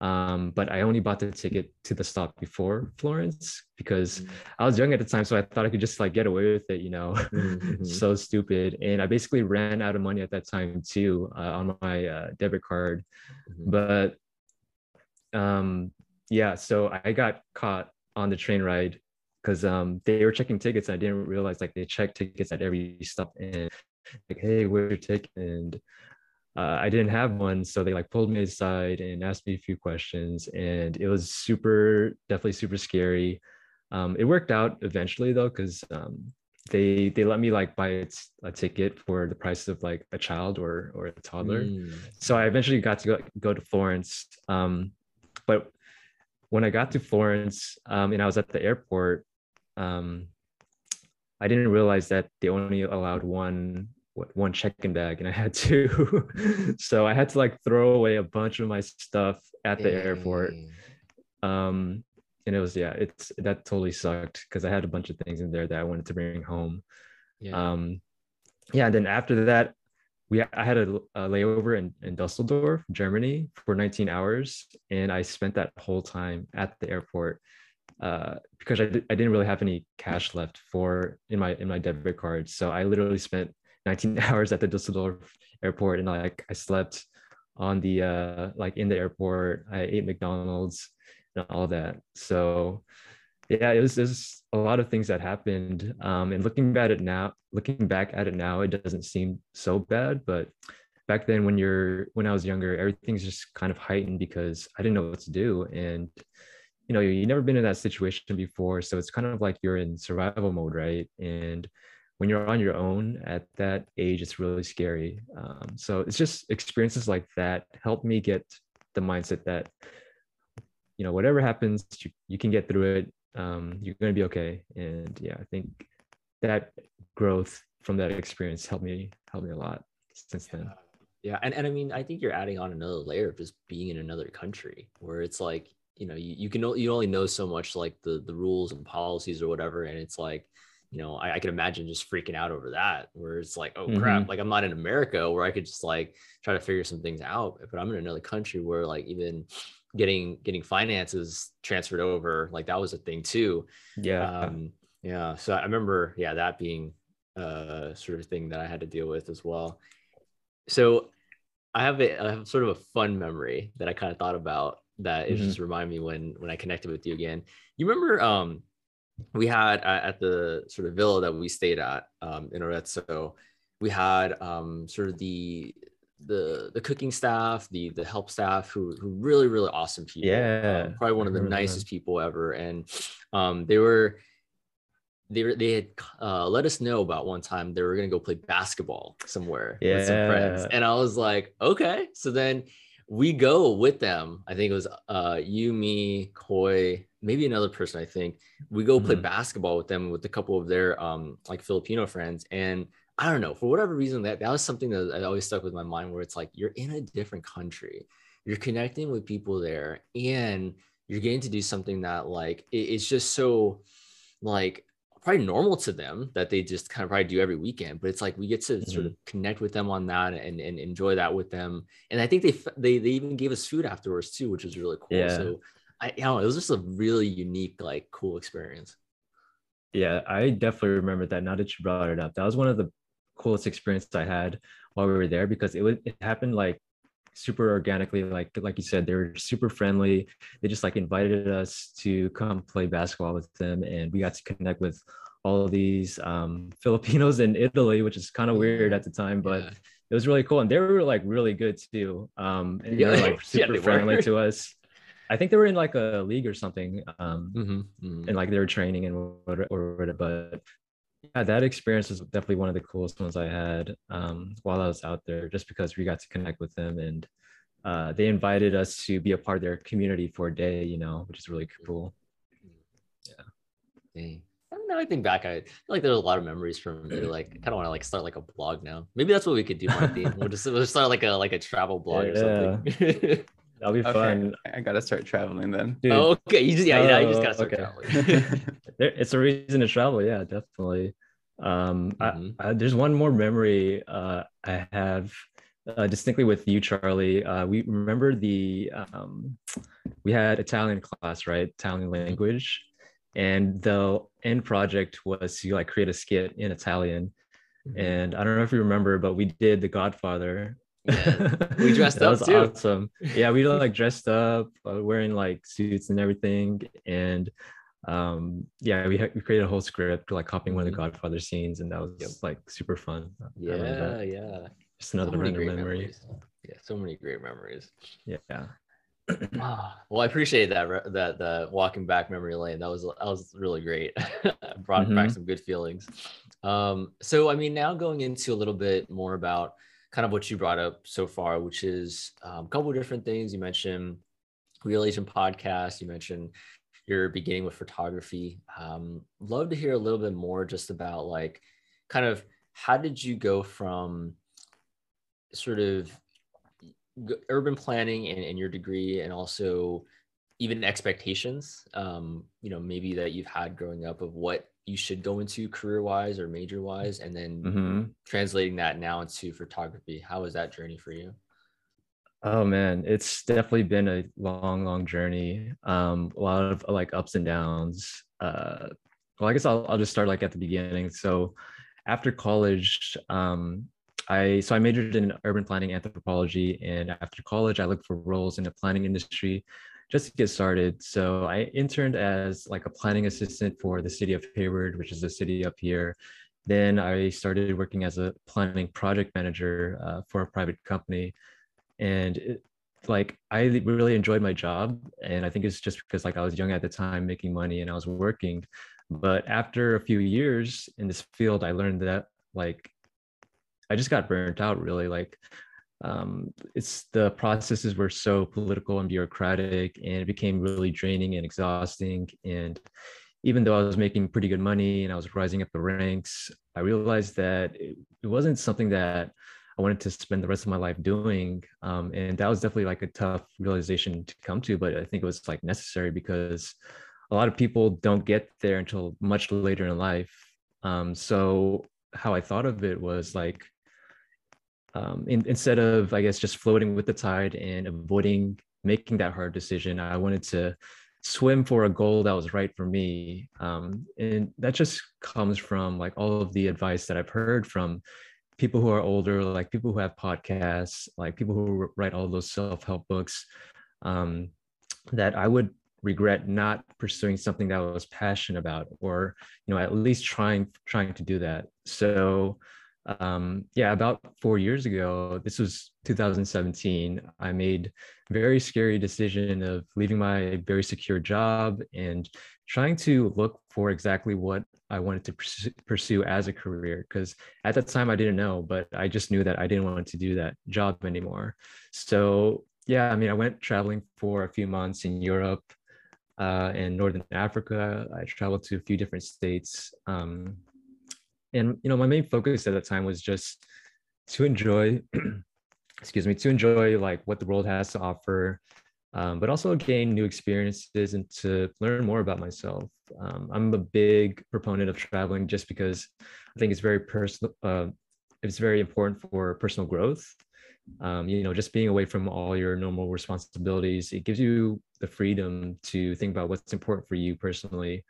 [0.00, 4.32] um, but I only bought the ticket to the stop before Florence because mm-hmm.
[4.58, 6.52] I was young at the time, so I thought I could just like get away
[6.52, 7.14] with it, you know.
[7.36, 7.84] Mm-hmm.
[7.84, 11.76] so stupid, and I basically ran out of money at that time too uh, on
[11.80, 13.04] my uh, debit card.
[13.50, 13.70] Mm-hmm.
[13.70, 15.92] But um,
[16.30, 18.98] yeah, so I got caught on the train ride
[19.42, 20.88] because um, they were checking tickets.
[20.88, 23.70] And I didn't realize like they check tickets at every stop and
[24.28, 25.30] like, hey, where's your ticket?
[25.36, 25.80] And
[26.56, 27.64] uh, I didn't have one.
[27.64, 30.48] So they like pulled me aside and asked me a few questions.
[30.48, 33.40] And it was super, definitely super scary.
[33.92, 36.32] Um, it worked out eventually though, because um,
[36.70, 38.06] they they let me like buy
[38.42, 41.64] a ticket for the price of like a child or or a toddler.
[41.64, 41.92] Mm.
[42.18, 44.26] So I eventually got to go, go to Florence.
[44.48, 44.92] Um,
[45.46, 45.70] but
[46.50, 49.24] when I got to Florence um, and I was at the airport,
[49.76, 50.28] um,
[51.40, 53.88] I didn't realize that they only allowed one
[54.34, 56.28] one check-in bag and I had two.
[56.78, 60.02] so I had to like throw away a bunch of my stuff at the Dang.
[60.02, 60.54] airport.
[61.42, 62.04] Um,
[62.46, 65.40] and it was yeah, it's that totally sucked because I had a bunch of things
[65.40, 66.82] in there that I wanted to bring home.
[67.40, 67.72] Yeah.
[67.72, 68.00] Um,
[68.72, 69.74] yeah, and then after that,
[70.28, 75.22] we I had a, a layover in, in Dusseldorf, Germany, for 19 hours, and I
[75.22, 77.40] spent that whole time at the airport
[78.00, 81.78] uh, because I, I didn't really have any cash left for in my in my
[81.78, 82.48] debit card.
[82.48, 83.54] So I literally spent
[83.86, 87.06] 19 hours at the Dusseldorf airport and like I slept
[87.56, 89.66] on the uh like in the airport.
[89.72, 90.90] I ate McDonald's
[91.34, 92.00] and all that.
[92.14, 92.82] So
[93.48, 95.94] yeah, it was there's a lot of things that happened.
[96.00, 99.78] Um, and looking at it now, looking back at it now, it doesn't seem so
[99.78, 100.26] bad.
[100.26, 100.48] But
[101.06, 104.82] back then, when you're when I was younger, everything's just kind of heightened because I
[104.82, 106.08] didn't know what to do, and
[106.88, 109.58] you know, you, you never been in that situation before, so it's kind of like
[109.62, 111.08] you're in survival mode, right?
[111.18, 111.68] And
[112.18, 115.20] when you're on your own at that age, it's really scary.
[115.36, 118.44] Um, so it's just experiences like that help me get
[118.94, 119.68] the mindset that,
[120.96, 123.12] you know, whatever happens, you, you can get through it.
[123.34, 124.62] Um, you're going to be okay.
[124.76, 125.68] And yeah, I think
[126.40, 126.70] that
[127.16, 130.70] growth from that experience helped me, helped me a lot since then.
[131.22, 131.38] Yeah.
[131.42, 133.98] And, and I mean, I think you're adding on another layer of just being in
[133.98, 137.76] another country where it's like, you know, you, you can, you only know so much
[137.76, 139.84] like the, the rules and policies or whatever.
[139.84, 140.46] And it's like,
[140.90, 143.86] you know, I, I can imagine just freaking out over that, where it's like, oh
[143.86, 144.28] crap, mm-hmm.
[144.28, 147.20] like I'm not in America where I could just like try to figure some things
[147.20, 149.44] out, but I'm in another country where like even
[149.96, 153.66] getting getting finances transferred over, like that was a thing too.
[153.96, 154.40] Yeah.
[154.40, 154.72] Um,
[155.02, 155.34] yeah.
[155.36, 156.92] So I remember, yeah, that being
[157.36, 159.78] uh sort of thing that I had to deal with as well.
[160.68, 161.10] So
[161.74, 164.34] I have a I have sort of a fun memory that I kind of thought
[164.34, 165.36] about that mm-hmm.
[165.36, 167.42] just remind me when when I connected with you again.
[167.76, 168.62] You remember um
[169.32, 173.34] we had at, at, the sort of villa that we stayed at um, in Arezzo,
[173.80, 175.74] we had um, sort of the
[176.24, 180.30] the the cooking staff, the the help staff, who who really really awesome people.
[180.30, 181.90] Yeah, um, probably one of the nicest that.
[181.90, 182.88] people ever, and
[183.32, 184.18] um, they were
[185.28, 185.88] they were they had
[186.20, 189.96] uh, let us know about one time they were gonna go play basketball somewhere yeah.
[189.96, 192.08] with some friends, and I was like, okay.
[192.14, 192.64] So then
[193.08, 194.42] we go with them.
[194.46, 198.00] I think it was uh, you, me, Koi, maybe another person.
[198.00, 198.38] I think
[198.70, 199.22] we go play mm-hmm.
[199.22, 202.86] basketball with them with a couple of their um, like Filipino friends, and
[203.18, 205.72] I don't know for whatever reason that that was something that I always stuck with
[205.72, 206.12] my mind.
[206.12, 208.06] Where it's like you're in a different country,
[208.44, 210.74] you're connecting with people there, and
[211.08, 213.82] you're getting to do something that like it, it's just so
[214.42, 214.84] like
[215.26, 218.22] probably normal to them that they just kind of probably do every weekend but it's
[218.22, 218.90] like we get to mm-hmm.
[218.90, 222.26] sort of connect with them on that and, and enjoy that with them and i
[222.26, 225.36] think they they, they even gave us food afterwards too which was really cool yeah.
[225.36, 225.58] so
[226.00, 228.96] I you know it was just a really unique, like cool experience.
[229.92, 231.42] Yeah, I definitely remember that.
[231.42, 232.90] Now that you brought it up, that was one of the
[233.38, 234.58] coolest experiences I had
[234.94, 236.80] while we were there because it was it happened like
[237.36, 240.26] super organically like like you said they were super friendly
[240.62, 244.42] they just like invited us to come play basketball with them and we got to
[244.42, 245.00] connect with
[245.46, 249.40] all of these um, Filipinos in Italy, which is kind of weird at the time,
[249.40, 249.70] but yeah.
[250.10, 250.58] it was really cool.
[250.60, 252.28] And they were like really good too.
[252.36, 253.10] Um, and yeah.
[253.10, 254.74] they were like super yeah, friendly to us.
[255.30, 257.02] I think they were in like a league or something.
[257.20, 258.28] Um, mm-hmm, mm-hmm.
[258.28, 260.62] and like they were training and or, or but
[261.34, 264.88] yeah, that experience was definitely one of the coolest ones I had um, while I
[264.88, 267.26] was out there, just because we got to connect with them and
[267.84, 270.98] uh, they invited us to be a part of their community for a day, you
[270.98, 272.12] know, which is really cool.
[273.28, 273.44] Yeah.
[274.14, 274.42] Dang.
[274.88, 277.08] Now I think back, I feel like there's a lot of memories from.
[277.08, 279.06] Like, I kind of want to like start like a blog now.
[279.16, 280.34] Maybe that's what we could do, Martin.
[280.36, 282.30] we'll just we'll just start like a like a travel blog yeah.
[282.30, 283.44] or something.
[283.78, 284.54] That'll be fun.
[284.72, 285.96] I gotta start traveling then.
[286.02, 286.12] Dude.
[286.12, 286.62] Oh, okay.
[286.62, 287.82] You just yeah, yeah, you just gotta start okay.
[287.82, 288.52] traveling.
[288.98, 290.22] it's a reason to travel.
[290.22, 291.14] Yeah, definitely.
[291.62, 292.60] Um, mm-hmm.
[292.60, 295.32] I, I, there's one more memory uh, I have
[295.96, 297.44] uh, distinctly with you, Charlie.
[297.44, 299.56] Uh, we remember the um,
[300.24, 301.68] we had Italian class, right?
[301.68, 302.82] Italian language,
[303.34, 307.32] and the end project was to like create a skit in Italian.
[307.86, 308.00] Mm-hmm.
[308.00, 310.76] And I don't know if you remember, but we did The Godfather
[311.08, 311.56] yeah.
[311.78, 312.56] We dressed that up was too.
[312.56, 313.10] awesome.
[313.20, 317.50] Yeah, we like dressed up, uh, wearing like suits and everything, and
[318.06, 321.10] um, yeah, we, we created a whole script like copying one of the mm-hmm.
[321.10, 322.30] Godfather scenes, and that was yep.
[322.42, 323.30] like super fun.
[323.56, 324.68] Yeah, yeah.
[325.00, 325.98] Just another so random memory.
[325.98, 326.20] Memories.
[326.68, 327.90] Yeah, so many great memories.
[328.24, 328.66] Yeah.
[329.60, 332.78] ah, well, I appreciate that that the walking back memory lane.
[332.78, 334.16] That was that was really great.
[334.78, 335.14] Brought mm-hmm.
[335.14, 336.06] back some good feelings.
[336.62, 339.74] Um, so I mean, now going into a little bit more about
[340.12, 343.24] kind of what you brought up so far, which is um, a couple of different
[343.24, 343.52] things.
[343.52, 344.16] You mentioned
[344.84, 346.00] Reel Asian podcast.
[346.00, 346.50] You mentioned
[347.06, 348.60] you're beginning with photography.
[348.78, 351.60] Um, love to hear a little bit more just about like
[352.08, 354.34] kind of how did you go from
[355.52, 356.10] sort of
[357.48, 360.04] urban planning and, and your degree and also
[360.58, 365.22] even expectations um, you know maybe that you've had growing up of what you should
[365.22, 368.02] go into career wise or major wise and then mm-hmm.
[368.24, 371.34] translating that now into photography how was that journey for you?
[372.42, 375.72] Oh man it's definitely been a long long journey.
[375.84, 378.22] Um a lot of like ups and downs.
[378.40, 378.88] Uh
[379.40, 381.10] well i guess i'll, I'll just start like at the beginning.
[381.10, 381.54] So
[382.06, 383.88] after college um
[384.28, 388.58] I so I majored in urban planning anthropology, and after college, I looked for roles
[388.58, 389.64] in the planning industry
[390.10, 391.02] just to get started.
[391.02, 395.22] So I interned as like a planning assistant for the city of Hayward, which is
[395.22, 396.14] a city up here.
[396.66, 401.34] Then I started working as a planning project manager uh, for a private company.
[401.98, 402.62] And it,
[403.08, 405.00] like I really enjoyed my job.
[405.22, 407.80] And I think it's just because like I was young at the time making money
[407.80, 408.64] and I was working.
[409.10, 412.90] But after a few years in this field, I learned that like
[413.88, 415.08] I just got burnt out really.
[415.08, 415.38] Like
[416.04, 421.44] um, it's the processes were so political and bureaucratic and it became really draining and
[421.44, 422.28] exhausting.
[422.44, 422.78] And
[423.46, 426.50] even though i was making pretty good money and i was rising up the ranks
[426.74, 429.30] i realized that it, wasn't something that
[429.78, 431.62] i wanted to spend the rest of my life doing.
[431.80, 435.22] Um, and that was definitely like a tough realization to come to but i think
[435.22, 436.74] it was like necessary because
[437.30, 440.32] a lot of people don't get there until much later in life.
[440.82, 443.64] Um, so how i thought of it was like
[444.96, 449.32] um, in, instead of i guess just floating with the tide and avoiding making that
[449.32, 450.74] hard decision i wanted to
[451.22, 453.48] swim for a goal that was right for me.
[453.58, 458.00] Um, and that just comes from like all of the advice that i've heard from
[458.58, 462.52] people who are older like people who have podcasts like people who write all those
[462.52, 463.44] self-help books
[464.02, 464.50] um,
[465.12, 465.70] that i would
[466.06, 469.34] regret not pursuing something that I was passionate about or
[469.66, 471.66] you know at least trying trying to do that.
[471.84, 472.58] So
[473.20, 477.92] um, yeah, about four years ago, this was 2017, I made
[478.30, 482.28] very scary decision of leaving my very secure job and
[482.68, 487.06] trying to look for exactly what I wanted to pursue, as a career.
[487.08, 490.06] Because at that time, I didn't know, but I just knew that I didn't want
[490.08, 491.54] to do that job anymore.
[491.92, 495.64] So yeah, I mean, I went traveling for a few months in Europe
[496.38, 498.06] uh, and Northern Africa.
[498.16, 499.92] I traveled to a few different states.
[500.06, 500.56] Um,
[501.56, 503.64] and you know my main focus at that time was just
[504.28, 505.00] to enjoy
[506.00, 508.60] excuse me to enjoy like what the world has to offer
[509.14, 512.84] um, but also gain new experiences and to learn more about myself.
[513.20, 517.86] Um, i'm a big proponent of traveling just because i think it's very personal uh,
[518.42, 520.24] it's very important for personal growth.
[521.00, 525.06] Um, you know just being away from all your normal responsibilities it gives you the
[525.06, 528.04] freedom to think about what's important for you personally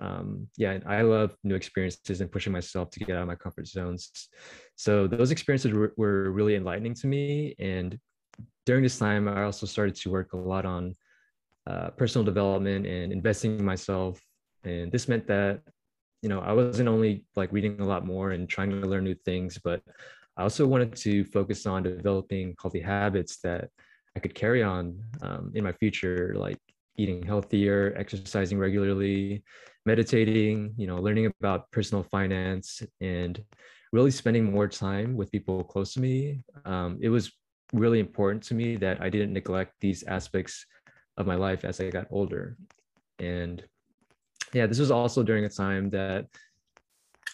[0.00, 3.66] um, yeah, I love new experiences and pushing myself to get out of my comfort
[3.66, 4.10] zones.
[4.76, 7.54] So those experiences were, were really enlightening to me.
[7.58, 7.98] And
[8.66, 10.94] during this time, I also started to work a lot on
[11.66, 14.20] uh, personal development and investing in myself.
[14.64, 15.60] And this meant that,
[16.22, 19.14] you know, I wasn't only like reading a lot more and trying to learn new
[19.14, 19.82] things, but
[20.36, 23.68] I also wanted to focus on developing healthy habits that
[24.16, 26.58] I could carry on um, in my future, like
[26.96, 29.44] eating healthier, exercising regularly,
[29.86, 33.42] meditating, you know, learning about personal finance, and
[33.92, 36.42] really spending more time with people close to me.
[36.64, 37.32] Um, it was
[37.72, 40.66] really important to me that I didn't neglect these aspects
[41.16, 42.56] of my life as I got older.
[43.18, 43.62] And
[44.52, 46.26] yeah, this was also during a time that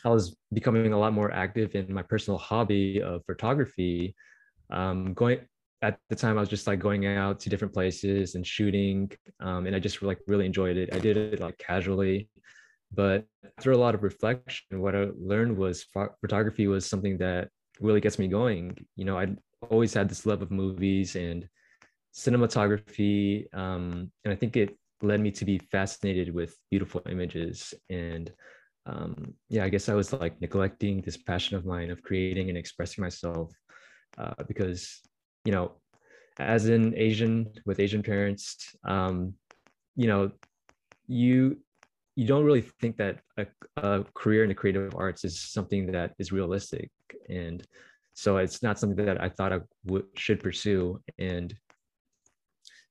[0.05, 4.15] I was becoming a lot more active in my personal hobby of photography.
[4.71, 5.41] Um, going
[5.83, 9.67] at the time, I was just like going out to different places and shooting, um,
[9.67, 10.95] and I just like really enjoyed it.
[10.95, 12.29] I did it like casually,
[12.93, 13.25] but
[13.59, 17.49] after a lot of reflection, what I learned was ph- photography was something that
[17.81, 18.77] really gets me going.
[18.97, 19.29] You know, I
[19.71, 21.49] always had this love of movies and
[22.15, 28.31] cinematography, um, and I think it led me to be fascinated with beautiful images and
[28.87, 32.59] um, yeah, I guess I was like neglecting this passion of mine of creating and
[32.59, 33.53] expressing myself
[34.19, 35.01] uh, because,
[35.45, 35.73] you know,
[36.39, 39.35] as an Asian with Asian parents, um,
[39.97, 40.31] you know,
[41.07, 41.59] you
[42.17, 46.15] you don't really think that a, a career in the creative arts is something that
[46.19, 46.91] is realistic,
[47.29, 47.67] and
[48.15, 49.61] so it's not something that I thought I
[50.15, 51.01] should pursue.
[51.19, 51.55] And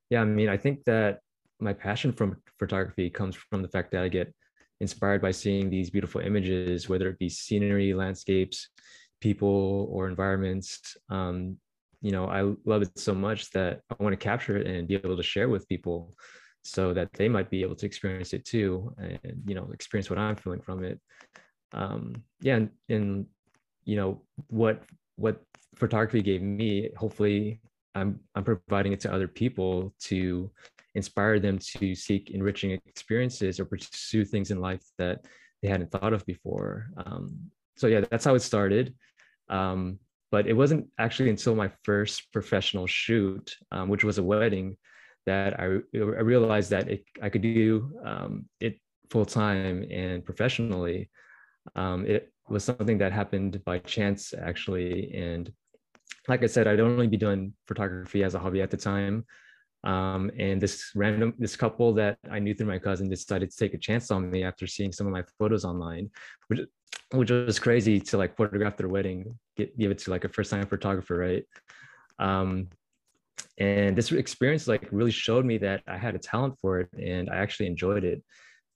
[0.10, 1.20] yeah, I mean, I think that
[1.60, 4.34] my passion from photography comes from the fact that I get
[4.82, 8.70] inspired by seeing these beautiful images, whether it be scenery, landscapes,
[9.20, 10.98] people, or environments.
[11.10, 11.58] Um,
[12.02, 14.96] you know, I love it so much that I want to capture it and be
[14.96, 16.16] able to share with people
[16.64, 20.20] so that they might be able to experience it too and, you know, experience what
[20.20, 21.00] I'm feeling from it.
[21.74, 22.56] Um, yeah.
[22.56, 23.26] And, and,
[23.86, 24.84] you know, what,
[25.16, 25.42] what
[25.76, 27.62] photography gave me, hopefully
[27.96, 30.52] I'm, I'm providing it to other people to
[30.96, 35.26] inspire them to seek enriching experiences or pursue things in life that
[35.62, 36.88] they hadn't thought of before.
[36.98, 38.96] Um, so yeah, that's how it started.
[39.50, 40.00] Um,
[40.32, 44.78] but it wasn't actually until my first professional shoot, um, which was a wedding,
[45.26, 45.66] that I,
[45.96, 51.10] I realized that it, I could do um, it full time and professionally.
[51.76, 55.14] Um, it was something that happened by chance, actually.
[55.14, 55.52] And
[56.28, 59.26] like I said, I'd only be doing photography as a hobby at the time.
[59.84, 63.74] Um, and this random this couple that I knew through my cousin decided to take
[63.74, 66.10] a chance on me after seeing some of my photos online,
[66.48, 66.62] which
[67.12, 70.52] which was crazy to like photograph their wedding, get, give it to like a first
[70.52, 71.44] time photographer, right?
[72.18, 72.70] Um,
[73.58, 77.30] and this experience like really showed me that I had a talent for it, and
[77.30, 78.24] I actually enjoyed it.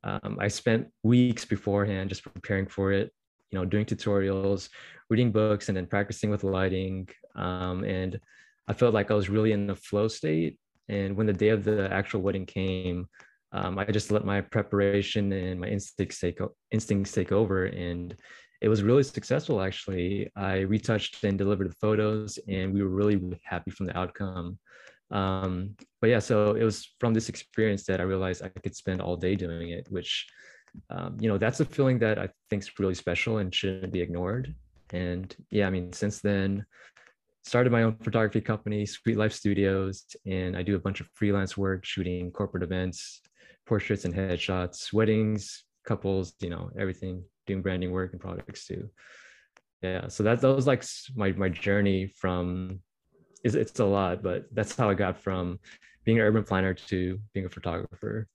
[0.04, 3.12] Um, I spent weeks beforehand just preparing for it,
[3.50, 4.70] you know, doing tutorials,
[5.10, 7.08] reading books, and then practicing with lighting.
[7.36, 8.20] Um, and
[8.68, 10.58] I felt like I was really in the flow state
[10.90, 13.08] and when the day of the actual wedding came,
[13.52, 16.40] um, I just let my preparation and my instincts take
[16.72, 18.16] instincts take over, and
[18.64, 19.62] it was really successful.
[19.62, 24.58] Actually, I retouched and delivered the photos, and we were really happy from the outcome.
[25.12, 29.02] Um, but yeah, so it was from this experience that I realized I could spend
[29.02, 30.26] all day doing it, which
[30.90, 34.02] um, you know that's a feeling that I think is really special and shouldn't be
[34.02, 34.56] ignored.
[34.94, 36.66] And yeah, I mean, since then,
[37.44, 41.58] started my own photography company, Sweet Life Studios, and I do a bunch of freelance
[41.58, 43.22] work, shooting corporate events,
[43.66, 48.90] portraits and headshots, weddings, couples, you know, everything, doing branding work and products too.
[49.82, 50.84] Yeah, so that, that was like
[51.16, 52.80] my my journey from.
[53.44, 55.60] It's, it's a lot, but that's how I got from
[56.06, 58.28] being an urban planner to being a photographer.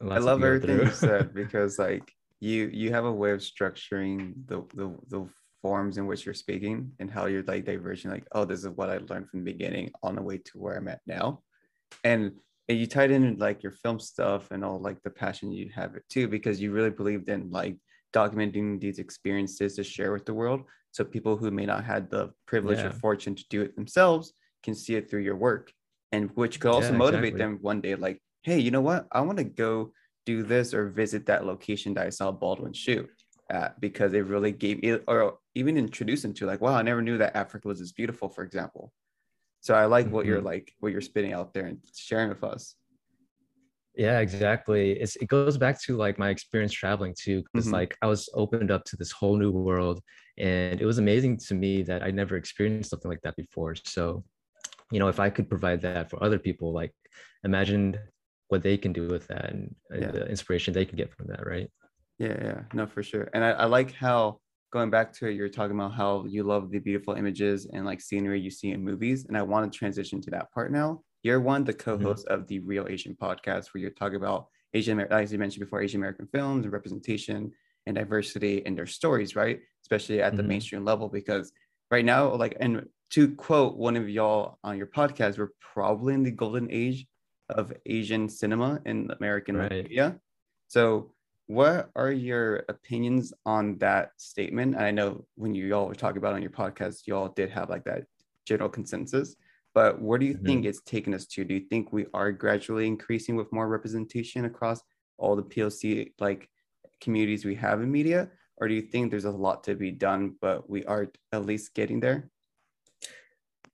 [0.00, 4.62] I love everything you said because like you you have a way of structuring the
[4.74, 5.28] the the
[5.62, 8.88] forms in which you're speaking and how you're like diverging like oh this is what
[8.88, 11.40] i learned from the beginning on the way to where i'm at now
[12.04, 12.32] and, and
[12.76, 16.04] you tied in like your film stuff and all like the passion you have it
[16.10, 17.76] too because you really believed in like
[18.14, 22.30] documenting these experiences to share with the world so people who may not have the
[22.46, 22.86] privilege yeah.
[22.86, 25.72] or fortune to do it themselves can see it through your work
[26.12, 27.54] and which could also yeah, motivate exactly.
[27.54, 29.92] them one day like hey you know what i want to go
[30.26, 33.08] do this or visit that location that i saw baldwin shoot
[33.50, 37.02] at because it really gave it or even introduced them to like wow i never
[37.02, 38.92] knew that africa was as beautiful for example
[39.60, 40.46] so i like what you're mm-hmm.
[40.46, 42.74] like what you're spitting out there and sharing with us
[43.94, 47.74] yeah exactly it's, it goes back to like my experience traveling too because mm-hmm.
[47.74, 50.00] like i was opened up to this whole new world
[50.38, 54.24] and it was amazing to me that i never experienced something like that before so
[54.92, 56.92] you know if i could provide that for other people like
[57.44, 57.98] imagine
[58.48, 60.10] what they can do with that and, and yeah.
[60.10, 61.70] the inspiration they can get from that right
[62.18, 63.28] yeah, yeah, no, for sure.
[63.32, 64.40] And I, I like how
[64.70, 68.40] going back to you're talking about how you love the beautiful images and like scenery
[68.40, 69.24] you see in movies.
[69.26, 71.02] And I want to transition to that part now.
[71.22, 72.02] You're one, the mm-hmm.
[72.02, 72.40] co-host mm-hmm.
[72.40, 76.00] of the Reel Asian podcast, where you're talking about Asian, as you mentioned before, Asian
[76.00, 77.50] American films and representation
[77.86, 79.60] and diversity in their stories, right?
[79.82, 80.48] Especially at the mm-hmm.
[80.48, 81.52] mainstream level, because
[81.90, 86.22] right now, like, and to quote one of y'all on your podcast, we're probably in
[86.22, 87.06] the golden age
[87.48, 89.70] of Asian cinema in American right.
[89.70, 90.20] media.
[90.68, 91.12] So,
[91.48, 94.74] what are your opinions on that statement?
[94.74, 97.50] And I know when you all were talking about on your podcast, you all did
[97.50, 98.04] have like that
[98.46, 99.34] general consensus.
[99.74, 100.44] But where do you mm-hmm.
[100.46, 101.44] think it's taken us to?
[101.44, 104.82] Do you think we are gradually increasing with more representation across
[105.16, 106.50] all the POC like
[107.00, 108.28] communities we have in media?
[108.58, 111.74] Or do you think there's a lot to be done, but we are at least
[111.74, 112.28] getting there?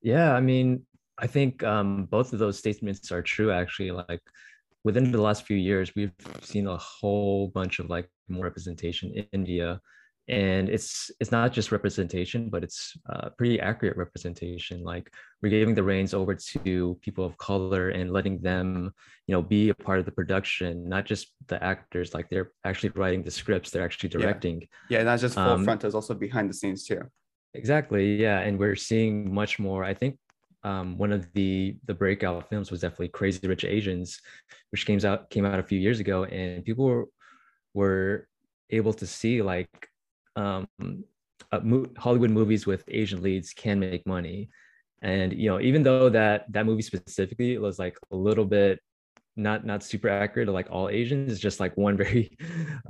[0.01, 0.83] Yeah, I mean,
[1.19, 3.51] I think um, both of those statements are true.
[3.51, 4.23] Actually, like
[4.85, 6.13] within the last few years, we've
[6.43, 9.81] seen a whole bunch of like more representation in India,
[10.29, 14.83] and it's it's not just representation, but it's uh, pretty accurate representation.
[14.83, 15.11] Like
[15.43, 18.93] we're giving the reins over to people of color and letting them,
[19.27, 22.15] you know, be a part of the production, not just the actors.
[22.15, 24.61] Like they're actually writing the scripts, they're actually directing.
[24.89, 27.01] Yeah, yeah not just um, front, it's also behind the scenes too.
[27.55, 28.17] Exactly.
[28.17, 29.85] Yeah, and we're seeing much more.
[29.85, 30.19] I think
[30.65, 34.21] um, one of the the breakout films was definitely Crazy Rich Asians,
[34.71, 37.07] which came out came out a few years ago, and people were
[37.75, 38.29] were
[38.71, 39.89] able to see like
[40.37, 40.67] um,
[41.63, 44.49] mo- Hollywood movies with Asian leads can make money,
[45.03, 48.81] and you know even though that that movie specifically was like a little bit
[49.37, 52.31] not not super accurate like all asians it's just like one very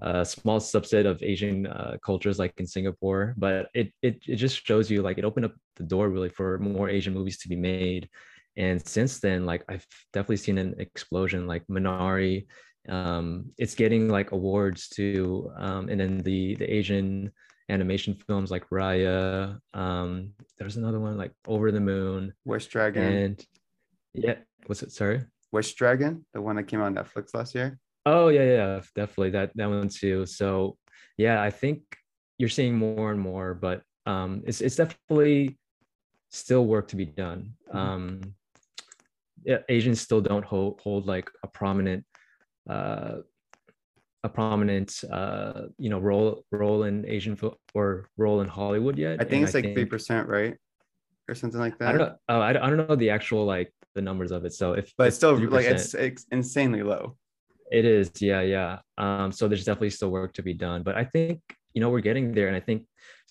[0.02, 4.66] uh, small subset of asian uh, cultures like in singapore but it, it it just
[4.66, 7.56] shows you like it opened up the door really for more asian movies to be
[7.56, 8.08] made
[8.56, 12.46] and since then like i've definitely seen an explosion like minari
[12.88, 17.32] um it's getting like awards too um and then the the asian
[17.70, 23.02] animation films like raya um there's another one like over the moon west dragon.
[23.02, 23.46] and
[24.12, 24.34] yeah
[24.66, 25.24] what's it sorry
[25.54, 27.78] Wish Dragon, the one that came on Netflix last year.
[28.04, 30.26] Oh yeah, yeah, definitely that that one too.
[30.26, 30.76] So
[31.16, 31.96] yeah, I think
[32.38, 35.56] you're seeing more and more, but um, it's it's definitely
[36.30, 37.54] still work to be done.
[37.68, 37.78] Mm-hmm.
[37.78, 38.20] Um,
[39.44, 42.04] yeah, Asians still don't hold hold like a prominent
[42.68, 43.18] uh,
[44.24, 49.20] a prominent uh, you know role role in Asian fo- or role in Hollywood yet.
[49.20, 50.56] I think and it's I like three percent, right?
[51.28, 51.88] Or something like that.
[51.88, 52.16] I don't know.
[52.28, 54.52] Oh, I, I don't know the actual like the numbers of it.
[54.52, 57.16] So if but it's still like it's, it's insanely low.
[57.72, 58.78] It is, yeah, yeah.
[58.98, 61.40] Um, so there's definitely still work to be done, but I think
[61.72, 62.86] you know we're getting there, and I think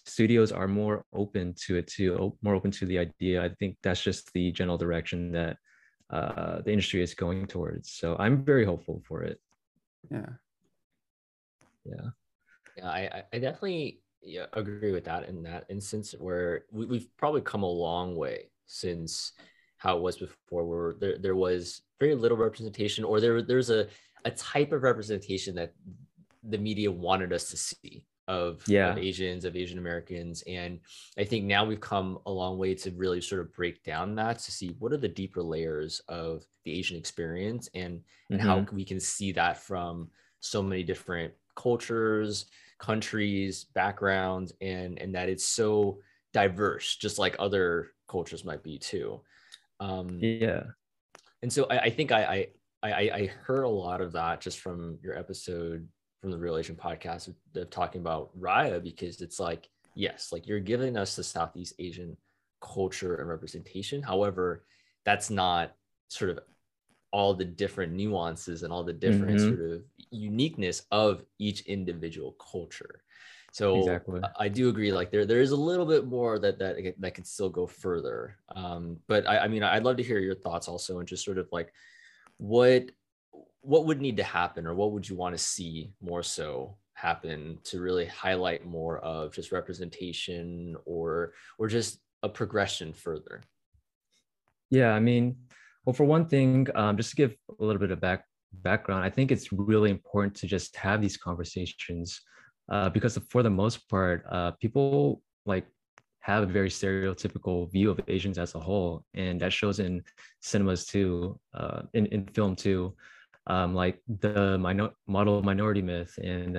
[0.06, 3.44] studios are more open to it too, more open to the idea.
[3.44, 5.58] I think that's just the general direction that
[6.10, 7.92] uh, the industry is going towards.
[7.92, 9.40] So I'm very hopeful for it.
[10.12, 10.30] Yeah.
[11.86, 12.10] Yeah.
[12.76, 17.42] Yeah, I, I definitely yeah, agree with that in that instance where we, we've probably
[17.42, 19.34] come a long way since
[19.78, 23.88] how it was before, where there, there was very little representation, or there there's a,
[24.26, 25.74] a type of representation that
[26.44, 28.92] the media wanted us to see of, yeah.
[28.92, 30.44] of Asians, of Asian Americans.
[30.48, 30.80] And
[31.18, 34.40] I think now we've come a long way to really sort of break down that
[34.40, 38.48] to see what are the deeper layers of the Asian experience and, and mm-hmm.
[38.48, 40.10] how we can see that from
[40.40, 42.46] so many different cultures,
[42.80, 46.00] countries, backgrounds, and and that it's so
[46.34, 49.22] diverse, just like other cultures might be too.
[49.80, 50.64] Um, yeah.
[51.42, 52.48] And so I, I think I,
[52.82, 55.88] I, I I heard a lot of that just from your episode
[56.22, 60.48] from the Reel Asian podcast of, of talking about Raya because it's like yes, like
[60.48, 62.18] you're giving us the Southeast Asian
[62.62, 64.02] culture and representation.
[64.02, 64.64] However,
[65.06, 65.74] that's not
[66.08, 66.40] sort of
[67.14, 69.56] all the different nuances and all the different mm-hmm.
[69.56, 73.04] sort of uniqueness of each individual culture.
[73.52, 74.20] So exactly.
[74.40, 74.92] I do agree.
[74.92, 78.36] Like there, there is a little bit more that that that could still go further.
[78.56, 81.38] Um, but I, I mean, I'd love to hear your thoughts also, and just sort
[81.38, 81.72] of like
[82.38, 82.90] what
[83.62, 87.60] what would need to happen, or what would you want to see more so happen
[87.66, 93.42] to really highlight more of just representation, or or just a progression further.
[94.72, 95.36] Yeah, I mean,
[95.86, 99.10] well, for one thing, um, just to give a little bit of back background, I
[99.10, 102.22] think it's really important to just have these conversations
[102.72, 105.66] uh, because for the most part, uh, people like
[106.22, 110.02] have a very stereotypical view of Asians as a whole, and that shows in
[110.42, 112.96] cinemas too, uh, in in film too.
[113.46, 116.56] Um, like the minor- model minority myth and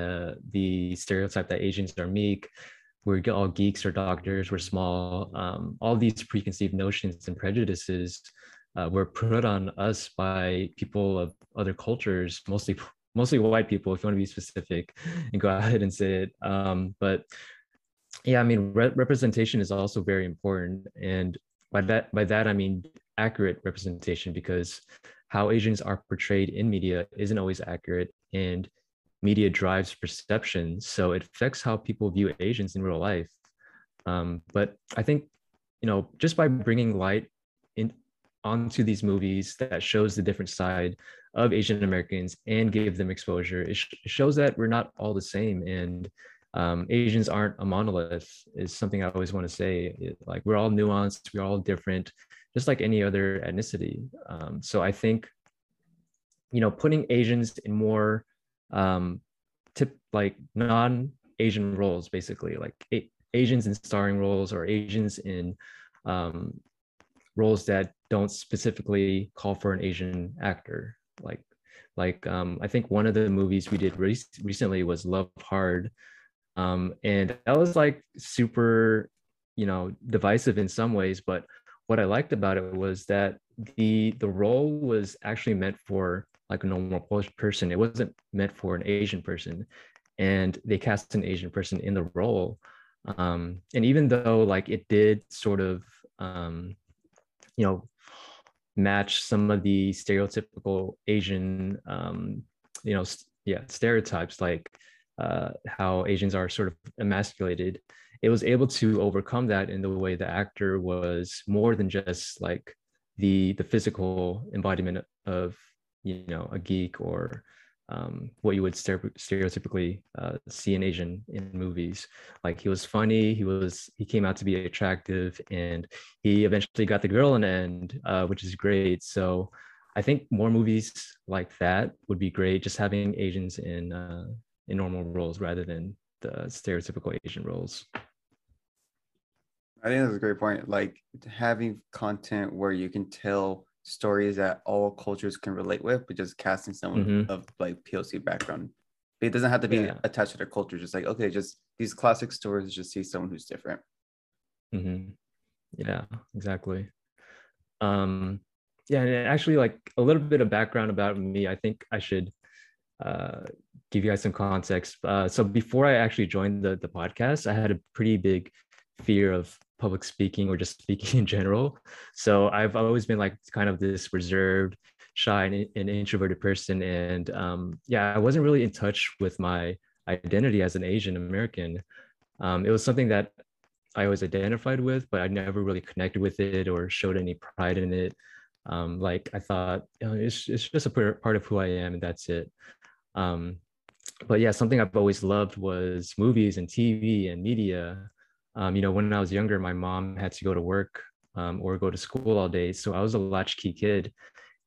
[0.53, 2.47] the stereotype that Asians are meek,
[3.07, 5.31] we're all geeks or doctors, we're small.
[5.35, 8.21] Um, all these preconceived notions and prejudices
[8.77, 12.77] uh, were put on us by people of other cultures, mostly
[13.15, 14.97] mostly white people, if you want to be specific,
[15.33, 16.33] and go ahead and say it.
[16.43, 17.25] Um, but
[18.25, 21.39] yeah, I mean, re- representation is also very important, and
[21.73, 22.85] by that by that I mean
[23.19, 24.81] accurate representation because
[25.29, 28.69] how Asians are portrayed in media isn't always accurate, and
[29.23, 33.29] media drives perception, so it affects how people view Asians in real life.
[34.07, 35.25] Um, but I think,
[35.81, 37.27] you know, just by bringing light
[38.45, 40.97] onto these movies that shows the different side
[41.35, 45.23] of Asian Americans and give them exposure, it, sh- shows that we're not all the
[45.23, 46.11] same and
[46.55, 49.97] um, Asians aren't a monolith is something I always want to say.
[49.99, 52.13] It, like we're all nuanced, we're all different,
[52.55, 54.09] just like any other ethnicity.
[54.29, 55.29] Um, so I think,
[56.53, 58.25] you know, putting Asians in more
[58.71, 59.21] um,
[59.75, 65.57] tip like non-Asian roles, basically like a- Asians in starring roles or Asians in
[66.05, 66.55] um,
[67.37, 70.97] roles that don't specifically call for an Asian actor.
[71.21, 71.41] Like,
[71.97, 75.91] like um, I think one of the movies we did re- recently was Love Hard,
[76.57, 79.11] um, and that was like super,
[79.57, 81.21] you know, divisive in some ways.
[81.21, 81.45] But
[81.87, 83.39] what I liked about it was that
[83.77, 87.73] the the role was actually meant for like a normal Polish person.
[87.73, 89.67] It wasn't meant for an Asian person,
[90.19, 92.59] and they cast an Asian person in the role.
[93.19, 95.83] Um, and even though like it did sort of,
[96.19, 96.77] um,
[97.57, 97.89] you know,
[98.77, 102.43] match some of the stereotypical Asian, um,
[102.83, 103.05] you know,
[103.45, 104.69] yeah, stereotypes like
[105.19, 107.81] uh, how Asians are sort of emasculated,
[108.23, 112.41] it was able to overcome that in the way the actor was more than just
[112.41, 112.75] like
[113.19, 115.57] the the physical embodiment of
[116.03, 117.45] you know a geek or
[117.89, 122.09] um, what you would stereotypically uh, see an Asian in movies.
[122.43, 125.87] Like he was funny, he was he came out to be attractive, and
[126.23, 129.03] he eventually got the girl in the end, uh, which is great.
[129.03, 129.51] So
[129.97, 132.63] I think more movies like that would be great.
[132.63, 134.27] Just having Asians in uh,
[134.69, 137.87] in normal roles rather than the stereotypical Asian roles.
[139.83, 140.69] I think that's a great point.
[140.69, 140.97] Like
[141.29, 146.37] having content where you can tell stories that all cultures can relate with, but just
[146.37, 147.31] casting someone mm-hmm.
[147.31, 148.71] of like POC background.
[149.21, 149.95] It doesn't have to be yeah.
[150.03, 150.79] attached to their culture.
[150.79, 152.75] Just like okay, just these classic stories.
[152.75, 153.81] Just see someone who's different.
[154.75, 155.11] Mm-hmm.
[155.77, 156.03] Yeah,
[156.35, 156.89] exactly.
[157.81, 158.41] Um,
[158.89, 161.47] yeah, and actually, like a little bit of background about me.
[161.47, 162.33] I think I should
[163.03, 163.41] uh,
[163.91, 164.99] give you guys some context.
[165.05, 168.51] Uh, so before I actually joined the, the podcast, I had a pretty big
[169.01, 171.79] fear of public speaking or just speaking in general.
[172.15, 174.77] So I've always been like kind of this reserved,
[175.15, 176.83] shy and, and introverted person.
[176.83, 179.77] And um, yeah, I wasn't really in touch with my
[180.09, 181.83] identity as an Asian American.
[182.41, 183.33] Um, it was something that
[183.97, 187.79] I always identified with, but I never really connected with it or showed any pride
[187.79, 188.15] in it.
[188.67, 191.95] Um, like I thought, you know, it's, it's just a part of who I am
[191.95, 192.51] and that's it.
[193.15, 193.59] Um,
[194.27, 198.11] but yeah, something I've always loved was movies and TV and media.
[198.57, 201.03] Um, you know, when I was younger, my mom had to go to work
[201.35, 202.73] um, or go to school all day.
[202.73, 204.13] So I was a latchkey kid.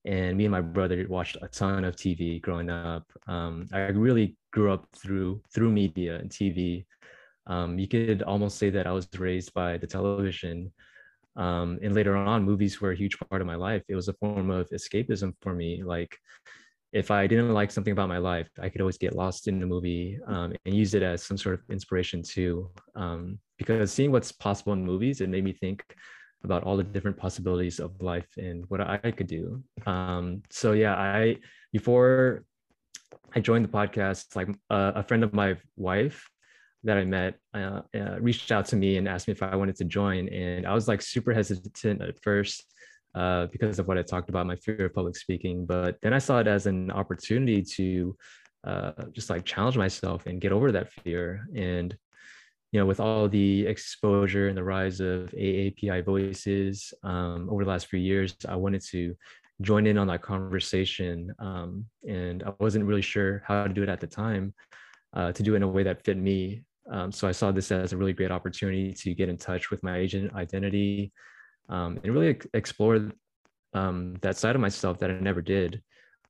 [0.06, 3.04] And me and my brother watched a ton of TV growing up.
[3.28, 6.86] Um, I really grew up through through media and TV.
[7.46, 10.72] Um, you could almost say that I was raised by the television.
[11.36, 13.84] Um, and later on, movies were a huge part of my life.
[13.90, 15.84] It was a form of escapism for me.
[15.84, 16.18] Like
[16.94, 19.66] if I didn't like something about my life, I could always get lost in the
[19.66, 22.70] movie um, and use it as some sort of inspiration too.
[22.96, 25.84] Um, because seeing what's possible in movies, it made me think
[26.44, 29.64] about all the different possibilities of life and what I could do.
[29.86, 31.38] Um, so yeah, I
[31.74, 32.46] before
[33.36, 36.30] I joined the podcast, like uh, a friend of my wife
[36.84, 39.76] that I met uh, uh, reached out to me and asked me if I wanted
[39.78, 42.64] to join, and I was like super hesitant at first
[43.16, 45.66] uh, because of what I talked about, my fear of public speaking.
[45.66, 48.16] But then I saw it as an opportunity to
[48.66, 51.48] uh, just like challenge myself and get over that fear.
[51.56, 51.96] And,
[52.72, 57.70] you know, with all the exposure and the rise of AAPI voices um, over the
[57.70, 59.16] last few years, I wanted to
[59.62, 61.34] join in on that conversation.
[61.40, 64.54] Um, and I wasn't really sure how to do it at the time,
[65.16, 66.64] uh, to do it in a way that fit me.
[66.92, 69.84] Um, so I saw this as a really great opportunity to get in touch with
[69.84, 71.12] my Asian identity,
[71.70, 73.12] um, and really explore
[73.74, 75.82] um, that side of myself that I never did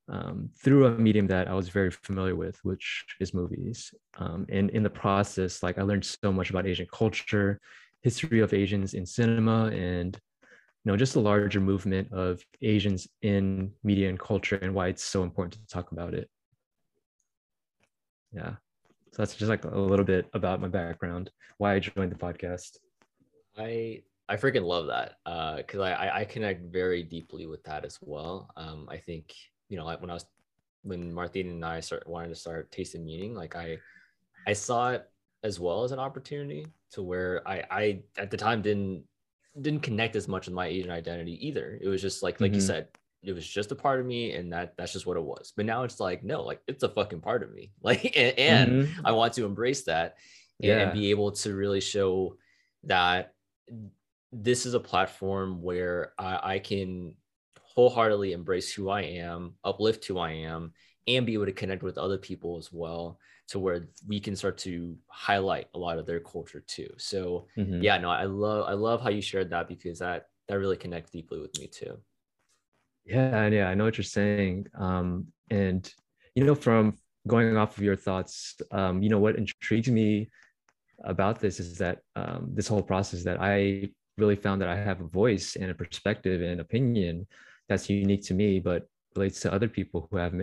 [0.10, 3.94] um, through a medium that I was very familiar with, which is movies.
[4.18, 7.60] Um, and in the process, like I learned so much about Asian culture,
[8.02, 10.18] history of Asians in cinema, and
[10.84, 15.04] you know just the larger movement of Asians in media and culture, and why it's
[15.04, 16.30] so important to talk about it.
[18.32, 18.56] Yeah,
[19.12, 22.78] so that's just like a little bit about my background, why I joined the podcast.
[23.58, 25.18] I I freaking love that
[25.58, 28.52] because uh, I I connect very deeply with that as well.
[28.58, 29.34] Um, I think
[29.70, 30.26] you know like when I was
[30.84, 33.78] when Martin and I start wanted to start Taste of Meaning, like I
[34.46, 35.10] I saw it
[35.44, 39.04] as well as an opportunity to where I I at the time didn't
[39.60, 41.78] didn't connect as much with my Asian identity either.
[41.82, 42.56] It was just like like mm-hmm.
[42.56, 42.88] you said,
[43.24, 45.66] it was just a part of me and that that's just what it was but
[45.66, 49.06] now it's like no like it's a fucking part of me like and, and mm-hmm.
[49.06, 50.16] i want to embrace that
[50.62, 50.78] and, yeah.
[50.80, 52.36] and be able to really show
[52.84, 53.34] that
[54.32, 57.14] this is a platform where I, I can
[57.76, 60.74] wholeheartedly embrace who i am uplift who i am
[61.08, 63.20] and be able to connect with other people as well
[63.50, 67.82] to where we can start to highlight a lot of their culture too so mm-hmm.
[67.82, 71.12] yeah no i love i love how you shared that because that that really connects
[71.12, 71.98] deeply with me too
[73.08, 74.68] yeah, and yeah, I know what you're saying.
[74.78, 75.90] Um, and
[76.36, 80.30] you know, from going off of your thoughts, um, you know, what intrigues me
[81.04, 85.02] about this is that um, this whole process that I really found that I have
[85.02, 87.28] a voice and a perspective and opinion
[87.70, 90.34] that's unique to me, but relates to other people who have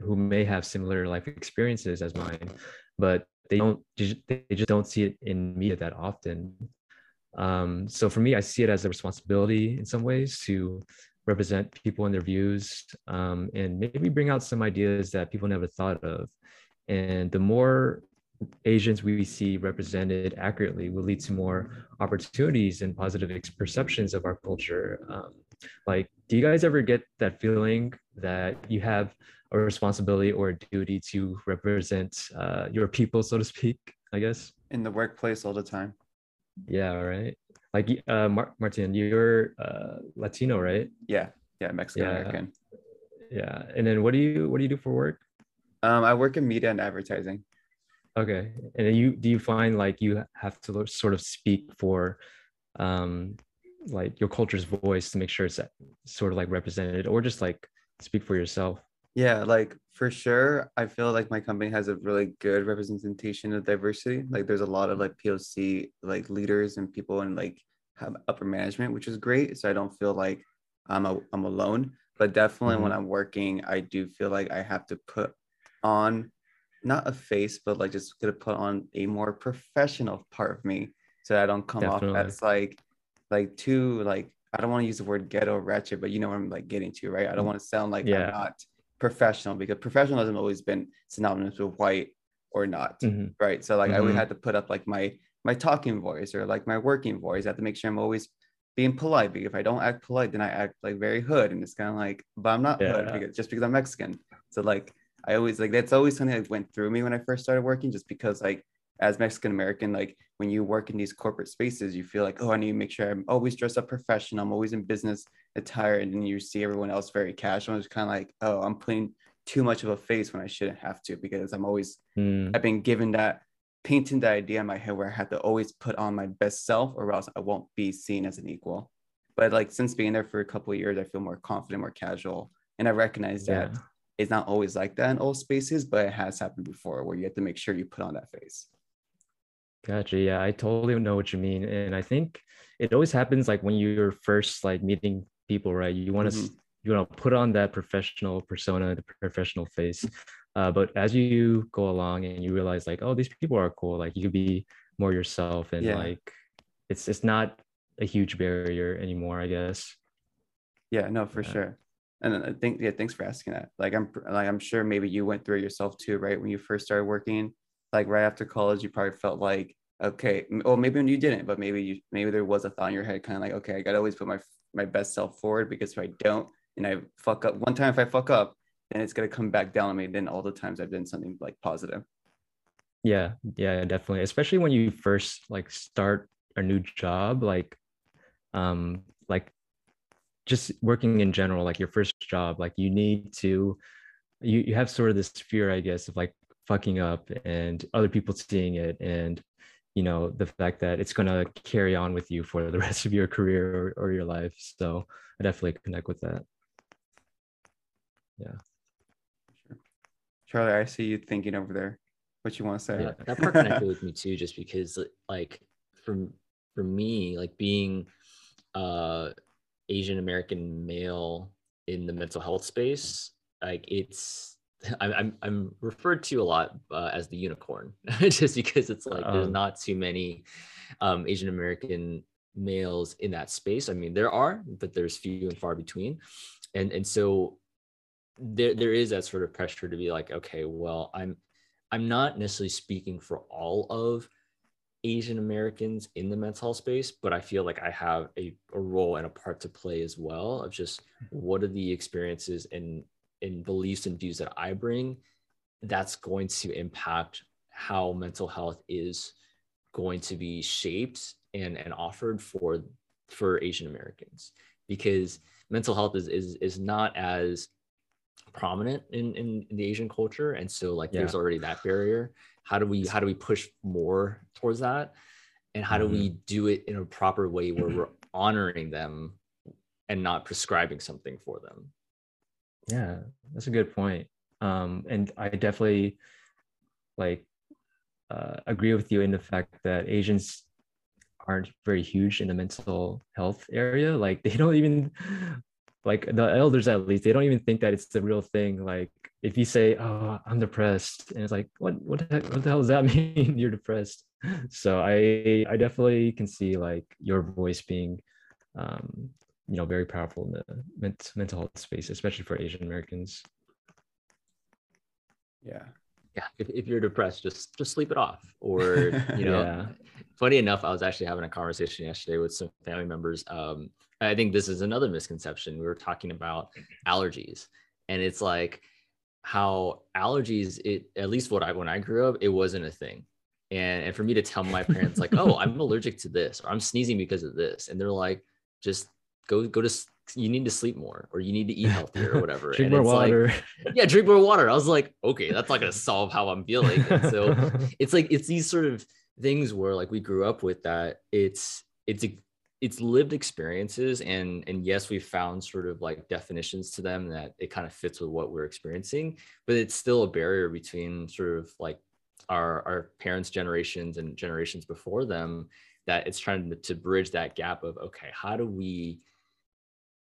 [0.00, 2.50] who may have similar life experiences as mine,
[2.98, 6.54] but they don't they just don't see it in media that often.
[7.36, 10.82] Um, so for me, I see it as a responsibility in some ways to
[11.26, 15.66] represent people and their views um, and maybe bring out some ideas that people never
[15.66, 16.28] thought of.
[16.88, 18.02] And the more
[18.64, 21.70] Asians we see represented accurately will lead to more
[22.00, 25.06] opportunities and positive perceptions of our culture.
[25.08, 25.32] Um,
[25.86, 29.14] like, do you guys ever get that feeling that you have
[29.52, 33.78] a responsibility or a duty to represent uh, your people, so to speak?
[34.12, 35.94] I guess in the workplace all the time.
[36.66, 37.36] Yeah, right
[37.74, 41.28] like uh Mar- martin you're uh latino right yeah
[41.60, 42.52] yeah mexican american
[43.30, 43.38] yeah.
[43.38, 45.20] yeah and then what do you what do you do for work
[45.82, 47.42] um i work in media and advertising
[48.16, 52.18] okay and you do you find like you have to sort of speak for
[52.78, 53.36] um
[53.86, 55.58] like your culture's voice to make sure it's
[56.06, 57.66] sort of like represented or just like
[58.00, 58.80] speak for yourself
[59.14, 63.64] yeah, like for sure, I feel like my company has a really good representation of
[63.64, 64.24] diversity.
[64.30, 67.60] Like there's a lot of like POC like leaders and people and like
[67.98, 69.58] have upper management, which is great.
[69.58, 70.42] So I don't feel like
[70.88, 71.92] I'm a, I'm alone.
[72.18, 72.84] But definitely mm-hmm.
[72.84, 75.32] when I'm working, I do feel like I have to put
[75.82, 76.30] on
[76.84, 80.90] not a face, but like just gonna put on a more professional part of me
[81.24, 82.18] so that I don't come definitely.
[82.18, 82.78] off as like
[83.30, 86.28] like too like I don't want to use the word ghetto ratchet, but you know
[86.28, 87.22] what I'm like getting to, right?
[87.22, 87.46] I don't mm-hmm.
[87.46, 88.26] want to sound like yeah.
[88.26, 88.64] I'm not
[89.02, 92.10] professional because professionalism always been synonymous with white
[92.52, 93.26] or not mm-hmm.
[93.40, 93.96] right so like mm-hmm.
[93.96, 95.12] i would have to put up like my
[95.44, 98.28] my talking voice or like my working voice i have to make sure i'm always
[98.76, 101.64] being polite because if i don't act polite then i act like very hood and
[101.64, 102.92] it's kind of like but i'm not yeah.
[102.92, 104.16] hood because, just because i'm mexican
[104.50, 104.92] so like
[105.26, 107.90] i always like that's always something that went through me when i first started working
[107.92, 108.64] just because like
[109.02, 112.52] as Mexican American, like when you work in these corporate spaces, you feel like, oh,
[112.52, 114.44] I need to make sure I'm always dressed up professional.
[114.44, 115.24] I'm always in business
[115.56, 115.98] attire.
[115.98, 117.76] And then you see everyone else very casual.
[117.76, 119.12] It's kind of like, oh, I'm putting
[119.44, 122.54] too much of a face when I shouldn't have to because I'm always, mm.
[122.54, 123.42] I've been given that,
[123.84, 126.64] painting the idea in my head where I have to always put on my best
[126.64, 128.88] self or else I won't be seen as an equal.
[129.34, 131.90] But like since being there for a couple of years, I feel more confident, more
[131.90, 132.52] casual.
[132.78, 133.78] And I recognize that yeah.
[134.22, 137.24] It's not always like that in all spaces, but it has happened before where you
[137.24, 138.68] have to make sure you put on that face.
[139.86, 140.18] Gotcha.
[140.18, 141.64] Yeah, I totally know what you mean.
[141.64, 142.40] And I think
[142.78, 145.94] it always happens like when you're first like meeting people, right?
[145.94, 146.54] You want to mm-hmm.
[146.84, 150.04] you want to put on that professional persona, the professional face.
[150.54, 153.98] Uh, but as you go along and you realize like, oh, these people are cool,
[153.98, 154.66] like you could be
[154.98, 155.96] more yourself and yeah.
[155.96, 156.30] like
[156.90, 157.58] it's it's not
[158.00, 159.96] a huge barrier anymore, I guess.
[160.90, 161.52] Yeah, no, for yeah.
[161.52, 161.78] sure.
[162.22, 163.70] And I think yeah, thanks for asking that.
[163.78, 166.40] Like I'm like I'm sure maybe you went through it yourself too, right?
[166.40, 167.52] When you first started working
[167.92, 171.58] like right after college, you probably felt like, okay, or maybe when you didn't, but
[171.58, 173.80] maybe you maybe there was a thought in your head, kind of like, okay, I
[173.82, 174.38] gotta always put my
[174.72, 177.98] my best self forward because if I don't and I fuck up one time, if
[177.98, 178.56] I fuck up,
[178.90, 180.06] then it's gonna come back down on me.
[180.06, 182.04] Then all the times I've done something like positive.
[183.02, 184.22] Yeah, yeah, definitely.
[184.22, 187.76] Especially when you first like start a new job, like,
[188.54, 189.52] um, like
[190.46, 193.78] just working in general, like your first job, like you need to,
[194.40, 196.34] you you have sort of this fear, I guess, of like
[196.66, 199.42] fucking up and other people seeing it and
[199.94, 203.04] you know the fact that it's going to carry on with you for the rest
[203.04, 204.54] of your career or, or your life.
[204.56, 205.06] So
[205.40, 206.44] i definitely connect with that.
[208.38, 208.58] Yeah.
[209.66, 209.76] Sure.
[210.46, 211.98] charlie i see you thinking over there.
[212.42, 213.02] What you want to say?
[213.02, 215.60] Yeah that part connected with me too just because like
[216.04, 216.32] from
[216.74, 218.06] for me like being
[218.74, 219.30] uh
[219.92, 221.52] asian american male
[221.86, 223.32] in the mental health space
[223.62, 224.52] like it's
[225.00, 229.34] I'm I'm referred to a lot uh, as the unicorn, just because it's like um,
[229.34, 230.44] there's not too many
[231.00, 232.24] um, Asian American
[232.54, 233.88] males in that space.
[233.88, 236.18] I mean, there are, but there's few and far between,
[236.74, 237.58] and and so
[238.38, 241.36] there there is that sort of pressure to be like, okay, well, I'm
[241.92, 244.28] I'm not necessarily speaking for all of
[245.04, 248.80] Asian Americans in the mental health space, but I feel like I have a, a
[248.80, 251.26] role and a part to play as well of just hmm.
[251.30, 253.04] what are the experiences and,
[253.40, 255.16] and beliefs and views that I bring
[255.82, 259.32] that's going to impact how mental health is
[259.92, 262.82] going to be shaped and, and offered for
[263.28, 264.52] for Asian Americans.
[264.88, 265.40] Because
[265.70, 267.68] mental health is is, is not as
[268.52, 270.52] prominent in, in, in the Asian culture.
[270.52, 271.20] And so like yeah.
[271.20, 272.32] there's already that barrier.
[272.64, 275.14] How do we how do we push more towards that?
[275.74, 276.12] And how mm-hmm.
[276.12, 276.38] do we mm-hmm.
[276.46, 279.34] do it in a proper way where we're honoring them
[280.08, 281.92] and not prescribing something for them?
[282.88, 283.16] Yeah,
[283.52, 284.26] that's a good point.
[284.60, 286.18] Um, and I definitely
[287.18, 287.44] like
[288.30, 290.64] uh, agree with you in the fact that Asians
[291.46, 294.16] aren't very huge in the mental health area.
[294.16, 295.10] Like they don't even
[296.04, 298.84] like the elders at least they don't even think that it's the real thing.
[298.84, 299.10] Like
[299.42, 302.68] if you say oh i'm depressed and it's like what what the, heck, what the
[302.70, 303.54] hell does that mean?
[303.56, 304.24] You're depressed.
[304.70, 308.20] So i i definitely can see like your voice being
[308.76, 309.30] um
[309.68, 313.42] you know very powerful in the mental health space especially for asian americans.
[315.64, 315.84] Yeah.
[316.36, 318.42] Yeah if, if you're depressed just just sleep it off.
[318.60, 318.84] Or
[319.36, 319.86] you know yeah.
[320.34, 323.90] funny enough i was actually having a conversation yesterday with some family members um
[324.22, 325.78] I think this is another misconception.
[325.78, 326.70] We were talking about
[327.06, 327.66] allergies,
[328.08, 328.80] and it's like
[329.42, 333.24] how allergies, it at least what I when I grew up, it wasn't a thing.
[333.70, 336.70] And, and for me to tell my parents like, oh, I'm allergic to this, or
[336.70, 338.44] I'm sneezing because of this, and they're like,
[338.82, 339.08] just
[339.48, 339.90] go go to
[340.36, 342.72] you need to sleep more or you need to eat healthier or whatever.
[342.72, 343.52] drink and more water.
[343.84, 344.70] Like, yeah, drink more water.
[344.70, 347.04] I was like, okay, that's not gonna solve how I'm feeling.
[347.10, 349.04] And so it's like it's these sort of
[349.40, 351.18] things where like we grew up with that.
[351.32, 352.24] It's it's
[352.82, 357.54] it's lived experiences and and yes we've found sort of like definitions to them that
[357.60, 361.58] it kind of fits with what we're experiencing but it's still a barrier between sort
[361.58, 361.98] of like
[362.48, 365.68] our our parents generations and generations before them
[366.08, 369.20] that it's trying to, to bridge that gap of okay how do we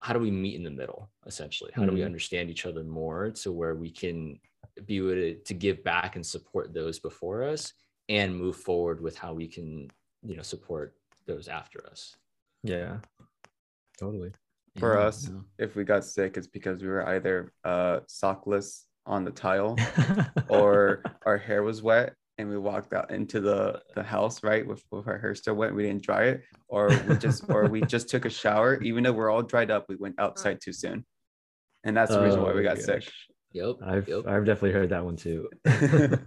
[0.00, 1.90] how do we meet in the middle essentially how mm-hmm.
[1.90, 2.06] do we mm-hmm.
[2.06, 4.38] understand each other more to where we can
[4.84, 7.72] be able to, to give back and support those before us
[8.08, 9.88] and move forward with how we can
[10.24, 12.16] you know support those after us
[12.62, 12.98] yeah,
[13.98, 14.32] totally.
[14.78, 15.40] For yeah, us, yeah.
[15.58, 19.76] if we got sick, it's because we were either uh, sockless on the tile
[20.48, 24.82] or our hair was wet and we walked out into the the house right with,
[24.90, 28.08] with our hair still wet we didn't dry it or we just or we just
[28.08, 31.04] took a shower even though we're all dried up we went outside too soon
[31.84, 32.84] and that's the reason why we oh got gosh.
[32.84, 33.10] sick
[33.52, 34.26] yep i've yep.
[34.26, 36.18] i've definitely heard that one too yeah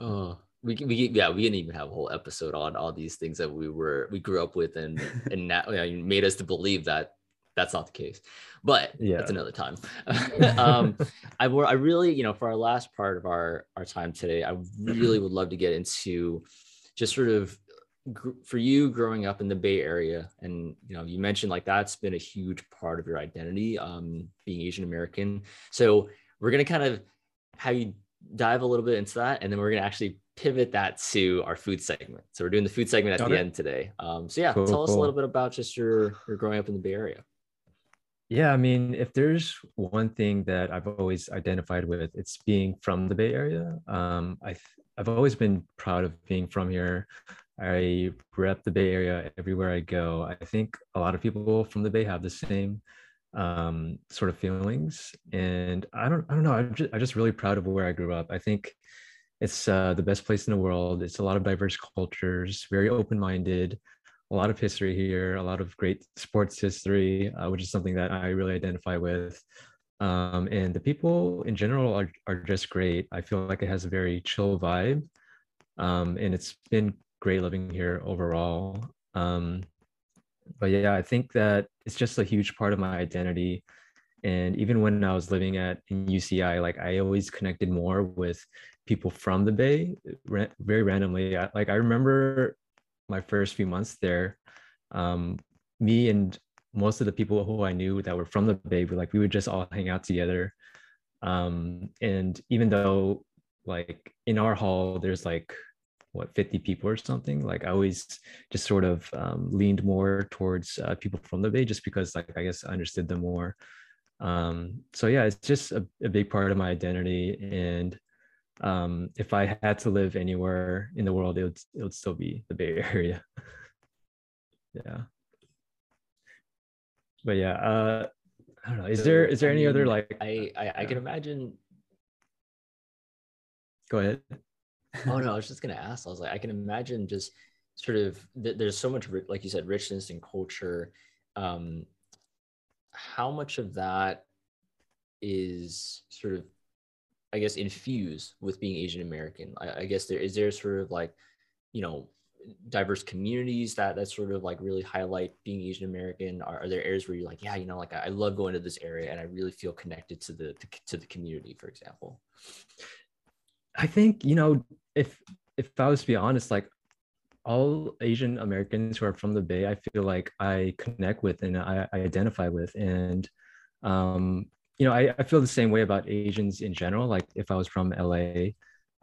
[0.00, 3.38] oh we we yeah we can even have a whole episode on all these things
[3.38, 5.00] that we were we grew up with and
[5.30, 7.12] and now you know, made us to believe that
[7.56, 8.20] that's not the case.
[8.62, 9.16] But yeah.
[9.16, 9.76] that's another time.
[10.58, 10.96] Um
[11.40, 14.56] i i really you know for our last part of our our time today i
[14.82, 16.42] really would love to get into
[16.96, 17.56] just sort of
[18.44, 21.96] for you growing up in the bay area and you know you mentioned like that's
[21.96, 25.42] been a huge part of your identity um being asian american.
[25.70, 26.08] So
[26.40, 27.00] we're going to kind of
[27.56, 27.94] have you
[28.34, 31.42] dive a little bit into that and then we're going to actually pivot that to
[31.44, 32.24] our food segment.
[32.32, 33.40] So we're doing the food segment at Got the it.
[33.40, 33.92] end today.
[33.98, 36.68] Um, so yeah, cool, tell us a little bit about just your your growing up
[36.68, 37.24] in the Bay Area.
[38.28, 43.08] Yeah, I mean, if there's one thing that I've always identified with, it's being from
[43.08, 43.78] the Bay Area.
[43.88, 44.54] Um, I
[44.96, 47.06] I've always been proud of being from here.
[47.60, 50.22] I rep the Bay Area everywhere I go.
[50.22, 52.80] I think a lot of people from the Bay have the same
[53.34, 56.52] um, sort of feelings, and I don't I don't know.
[56.52, 58.30] I'm just I'm just really proud of where I grew up.
[58.30, 58.72] I think
[59.40, 61.02] it's uh, the best place in the world.
[61.02, 63.78] It's a lot of diverse cultures, very open minded,
[64.30, 67.94] a lot of history here, a lot of great sports history, uh, which is something
[67.94, 69.42] that I really identify with.
[70.00, 73.08] Um, and the people in general are, are just great.
[73.10, 75.02] I feel like it has a very chill vibe.
[75.78, 78.84] Um, and it's been great living here overall.
[79.14, 79.62] Um,
[80.58, 83.64] but yeah, I think that it's just a huge part of my identity.
[84.24, 88.44] And even when I was living at UCI, like I always connected more with
[88.86, 89.96] people from the Bay
[90.26, 91.36] very randomly.
[91.54, 92.56] Like I remember
[93.08, 94.38] my first few months there,
[94.92, 95.38] um,
[95.80, 96.36] me and
[96.74, 99.18] most of the people who I knew that were from the Bay, were like we
[99.18, 100.54] would just all hang out together.
[101.22, 103.24] Um, and even though
[103.66, 105.52] like in our hall, there's like
[106.12, 108.06] what 50 people or something like i always
[108.50, 112.30] just sort of um, leaned more towards uh, people from the bay just because like
[112.36, 113.54] i guess i understood them more
[114.20, 117.98] um, so yeah it's just a, a big part of my identity and
[118.60, 122.14] um, if I had to live anywhere in the world, it would it would still
[122.14, 123.22] be the Bay Area.
[124.74, 125.02] yeah.
[127.24, 128.06] But yeah, uh,
[128.64, 128.86] I don't know.
[128.86, 130.16] Is so, there is there I any mean, other like?
[130.20, 131.52] I I, I can imagine.
[133.90, 134.22] Go ahead.
[135.06, 136.06] oh no, I was just gonna ask.
[136.06, 137.32] I was like, I can imagine just
[137.76, 140.90] sort of th- there's so much like you said richness in culture
[141.36, 141.86] um
[142.92, 144.24] how much of that
[145.20, 146.44] is sort of
[147.32, 149.54] i guess infused with being asian american?
[149.60, 151.12] I, I, guess there is there sort of like
[151.72, 152.08] you know
[152.68, 156.42] diverse communities that that sort of like really highlight being asian american?
[156.42, 158.60] Are, are, there areas where you're like yeah you know like i love going to
[158.60, 160.54] this area and i really feel connected to the
[160.86, 162.20] to the community for example?
[163.76, 164.64] I think you know
[164.94, 165.20] if
[165.56, 166.68] if i was to be honest like
[167.48, 171.56] all Asian Americans who are from the Bay, I feel like I connect with and
[171.56, 172.74] I, I identify with.
[172.74, 173.28] And,
[173.82, 174.46] um,
[174.76, 177.08] you know, I, I feel the same way about Asians in general.
[177.08, 178.50] Like if I was from LA,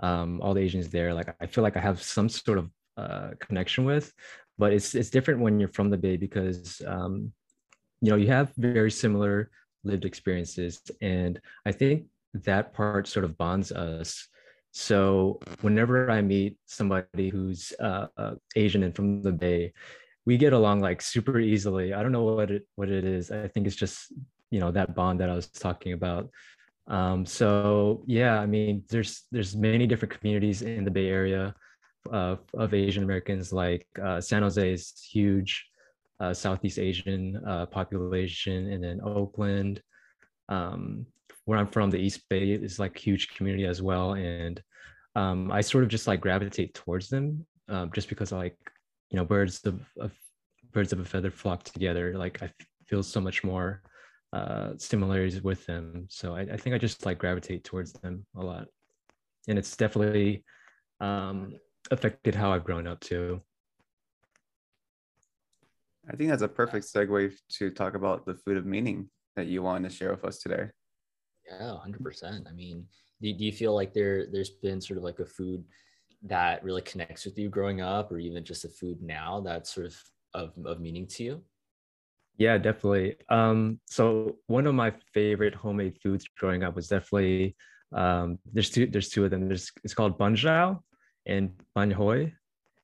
[0.04, 3.32] um, all the Asians there, like I feel like I have some sort of uh,
[3.39, 4.14] connection with,
[4.60, 7.34] but it's it's different when you're from the Bay because, um,
[8.02, 9.50] you know, you have very similar
[9.84, 12.06] lived experiences, and I think
[12.43, 14.28] that part sort of bonds us
[14.78, 19.71] so whenever I meet somebody who's uh, uh, Asian and from the Bay,
[20.26, 21.93] we get along like super easily.
[21.93, 23.32] I don't know what it what it is.
[23.32, 24.11] I think it's just
[24.51, 26.30] you know that bond that I was talking about.
[26.88, 31.55] Um, so yeah, I mean, there's there's many different communities in the Bay Area
[32.11, 33.53] uh, of Asian Americans.
[33.53, 35.65] Like uh, San Jose is huge,
[36.19, 37.39] uh, Southeast Asian
[37.71, 39.82] population, and then Oakland.
[40.49, 41.05] Um,
[41.46, 44.62] where I'm from, the East Bay is like huge community as well, and
[45.16, 48.58] um, I sort of just like gravitate towards them um, just because like
[49.10, 50.12] you know birds of, of,
[50.72, 52.18] birds of a feather flock together.
[52.18, 52.52] Like I
[52.88, 53.82] feel so much more
[54.34, 58.43] uh, similarities with them, so I, I think I just like gravitate towards them a
[58.43, 58.68] lot,
[59.48, 60.43] and it's definitely
[61.00, 61.54] um,
[61.91, 63.41] affected how I've grown up too.
[66.12, 69.64] I think that's a perfect segue to talk about the food of meaning that you
[69.64, 70.70] wanted to share with us today.
[71.48, 72.48] Yeah, hundred percent.
[72.50, 72.86] I mean,
[73.22, 75.64] do, do you feel like there there's been sort of like a food
[76.24, 79.88] that really connects with you growing up, or even just a food now that's sort
[79.88, 79.96] of
[80.34, 81.43] of, of meaning to you?
[82.38, 83.16] Yeah, definitely.
[83.30, 87.56] Um, so one of my favorite homemade foods growing up was definitely
[87.93, 89.48] um, there's two there's two of them.
[89.48, 90.80] There's it's called banh xeo
[91.26, 92.34] and banh hoi,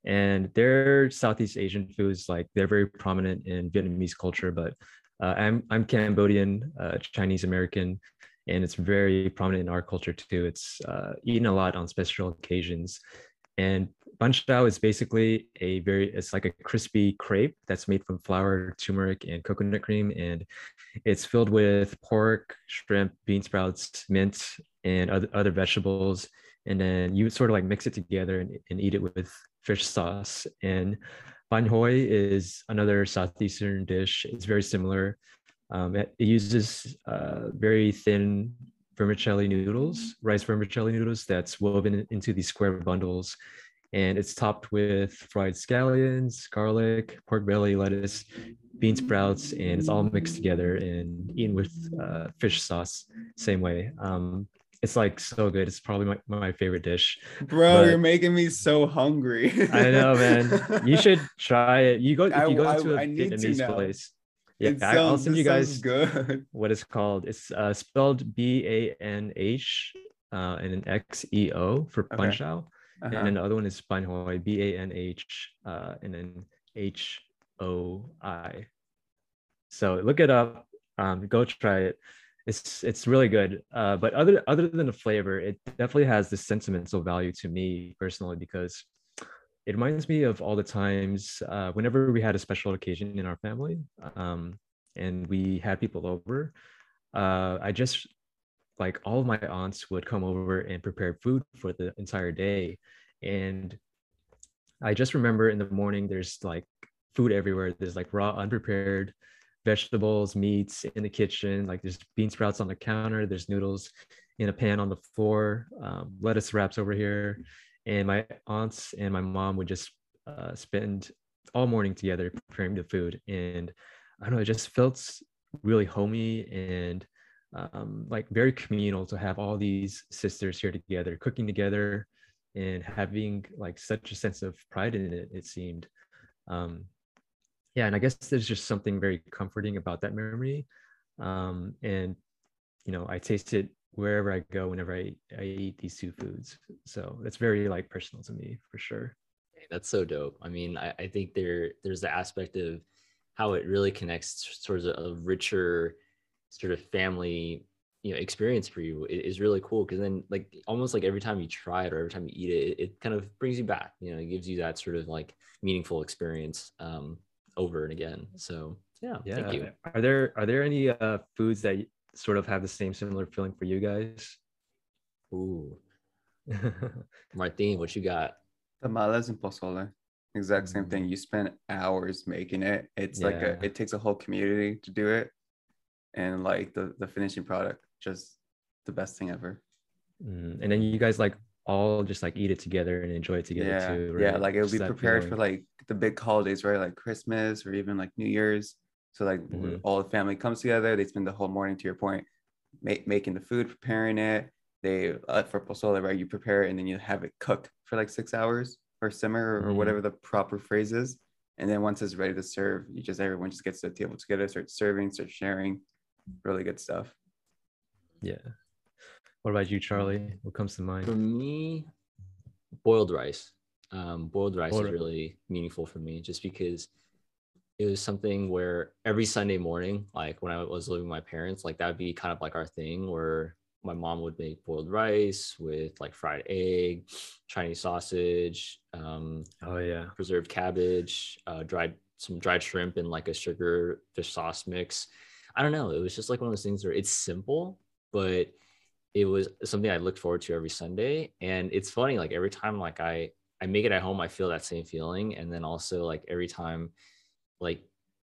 [0.06, 2.30] and they're Southeast Asian foods.
[2.30, 4.74] Like they're very prominent in Vietnamese culture, but
[5.22, 8.00] uh, I'm I'm Cambodian, uh, Chinese American,
[8.52, 10.46] and it's very prominent in our culture too.
[10.46, 13.00] It's uh, eaten a lot on special occasions.
[13.58, 13.90] And
[14.20, 18.76] banh xeo is basically a very, it's like a crispy crepe that's made from flour,
[18.78, 20.12] turmeric, and coconut cream.
[20.18, 20.46] And
[21.06, 24.44] it's filled with pork, shrimp, bean sprouts, mint,
[24.84, 26.28] and other, other vegetables.
[26.66, 29.32] And then you sort of like mix it together and, and eat it with
[29.64, 30.46] fish sauce.
[30.62, 30.98] And
[31.52, 34.26] banh hoi is another Southeastern dish.
[34.30, 35.18] It's very similar.
[35.72, 38.54] Um, it, it, uses uh, very thin
[38.98, 43.38] vermicelli noodles, rice vermicelli noodles that's woven into these square bundles.
[43.94, 48.26] And it's topped with fried scallions, garlic, pork belly, lettuce,
[48.80, 53.06] bean sprouts, and it's all mixed together and eaten with uh, fish sauce,
[53.38, 53.92] same way.
[54.00, 54.48] Um,
[54.82, 55.68] it's like so good.
[55.68, 57.20] It's probably my, my favorite dish.
[57.42, 59.52] Bro, but you're making me so hungry.
[59.72, 60.82] I know, man.
[60.86, 62.02] You should try it.
[62.02, 64.12] You go if you go I, to a I Vietnamese place
[64.62, 66.46] yeah, sounds, I'll send you guys good.
[66.52, 67.26] what it's called.
[67.28, 69.94] It's uh, spelled B A N H
[70.32, 72.16] uh, and an X E O for okay.
[72.16, 73.06] banh xeo, uh-huh.
[73.06, 76.46] and then the other one is banh hoi, B A N H uh, and then
[76.76, 77.22] H
[77.60, 78.68] O I.
[79.70, 80.68] So look it up.
[80.98, 81.98] Um, go try it.
[82.46, 83.64] It's it's really good.
[83.74, 87.96] Uh, but other other than the flavor, it definitely has this sentimental value to me
[88.00, 88.84] personally because
[89.66, 93.26] it reminds me of all the times uh, whenever we had a special occasion in
[93.26, 93.80] our family
[94.16, 94.58] um,
[94.96, 96.54] and we had people over
[97.14, 98.08] uh, i just
[98.80, 102.78] like all of my aunts would come over and prepare food for the entire day
[103.22, 103.78] and
[104.84, 106.66] i just remember in the morning there's like
[107.16, 109.14] food everywhere there's like raw unprepared
[109.64, 113.92] vegetables meats in the kitchen like there's bean sprouts on the counter there's noodles
[114.40, 117.38] in a pan on the floor um, lettuce wraps over here
[117.86, 119.92] and my aunts and my mom would just
[120.28, 121.12] uh, spend
[121.54, 123.20] all morning together preparing the food.
[123.28, 123.72] And
[124.22, 125.04] i don't know it just felt
[125.64, 127.06] really homey and
[127.56, 132.08] um, like very communal to have all these sisters here together cooking together
[132.56, 135.88] and having like such a sense of pride in it it seemed.
[136.48, 136.86] Um,
[137.76, 140.66] yeah and i guess there's just something very comforting about that memory.
[141.20, 142.16] Um, and
[142.86, 146.58] you know i tasted wherever I go, whenever I, I eat these two foods.
[146.86, 149.16] So it's very like personal to me for sure.
[149.70, 150.38] That's so dope.
[150.42, 152.82] I mean, I, I think there there's the aspect of
[153.36, 155.96] how it really connects towards a, a richer
[156.50, 157.66] sort of family
[158.04, 161.40] you know experience for you is really cool because then like almost like every time
[161.40, 163.64] you try it or every time you eat it, it, it kind of brings you
[163.64, 167.18] back you know it gives you that sort of like meaningful experience um
[167.58, 169.36] over and again so yeah, Yeah.
[169.36, 171.86] thank you Are there are there any uh, foods that
[172.16, 174.38] sort of have the same similar feeling for you guys?
[175.34, 175.78] ooh
[177.36, 178.34] martin what you got
[178.82, 179.90] Tamales and pozole.
[180.34, 180.90] Exact same Mm.
[180.90, 181.10] thing.
[181.10, 182.88] You spend hours making it.
[182.98, 185.30] It's like a it takes a whole community to do it.
[186.16, 188.38] And like the the finishing product, just
[188.86, 189.62] the best thing ever.
[190.26, 191.36] Mm, and then you guys like
[191.66, 193.88] all just like eat it together and enjoy it together yeah.
[193.96, 194.18] too.
[194.20, 196.80] Yeah, like it'll Just be that prepared for like the big holidays, right?
[196.80, 198.76] Like Christmas or even like New Year's.
[199.14, 199.82] So like w- Mhm.
[199.84, 200.96] all the family comes together.
[200.96, 202.26] They spend the whole morning, to your point,
[202.82, 204.50] ma- making the food, preparing it.
[204.84, 206.18] They uh, for pozole, right?
[206.18, 209.62] You prepare it and then you have it cook for like six hours or simmer
[209.64, 209.76] or Mhm.
[209.76, 211.18] whatever the proper phrase is.
[211.58, 214.18] And then once it's ready to serve, you just everyone just gets to the table
[214.18, 215.82] together, start serving, start sharing.
[216.44, 217.14] Really good stuff.
[218.22, 218.38] Yeah.
[219.44, 220.40] What about you, Charlie?
[220.44, 221.06] What comes to mind?
[221.06, 221.88] For me,
[222.84, 223.52] boiled rice.
[223.92, 226.88] Um, boiled rice Boiled is really meaningful for me just because
[227.82, 231.64] it was something where every Sunday morning, like when I was living with my parents,
[231.66, 234.90] like that would be kind of like our thing where my mom would make boiled
[234.90, 237.10] rice with like fried egg,
[237.48, 240.06] Chinese sausage, um, Oh yeah.
[240.16, 245.08] preserved cabbage, uh, dried some dried shrimp, and like a sugar fish sauce mix.
[245.56, 245.90] I don't know.
[245.92, 247.80] It was just like one of those things where it's simple,
[248.14, 248.48] but
[249.14, 251.34] it was something I looked forward to every Sunday.
[251.42, 254.50] And it's funny, like every time like I I make it at home, I feel
[254.50, 255.36] that same feeling.
[255.36, 256.92] And then also like every time,
[257.62, 257.82] like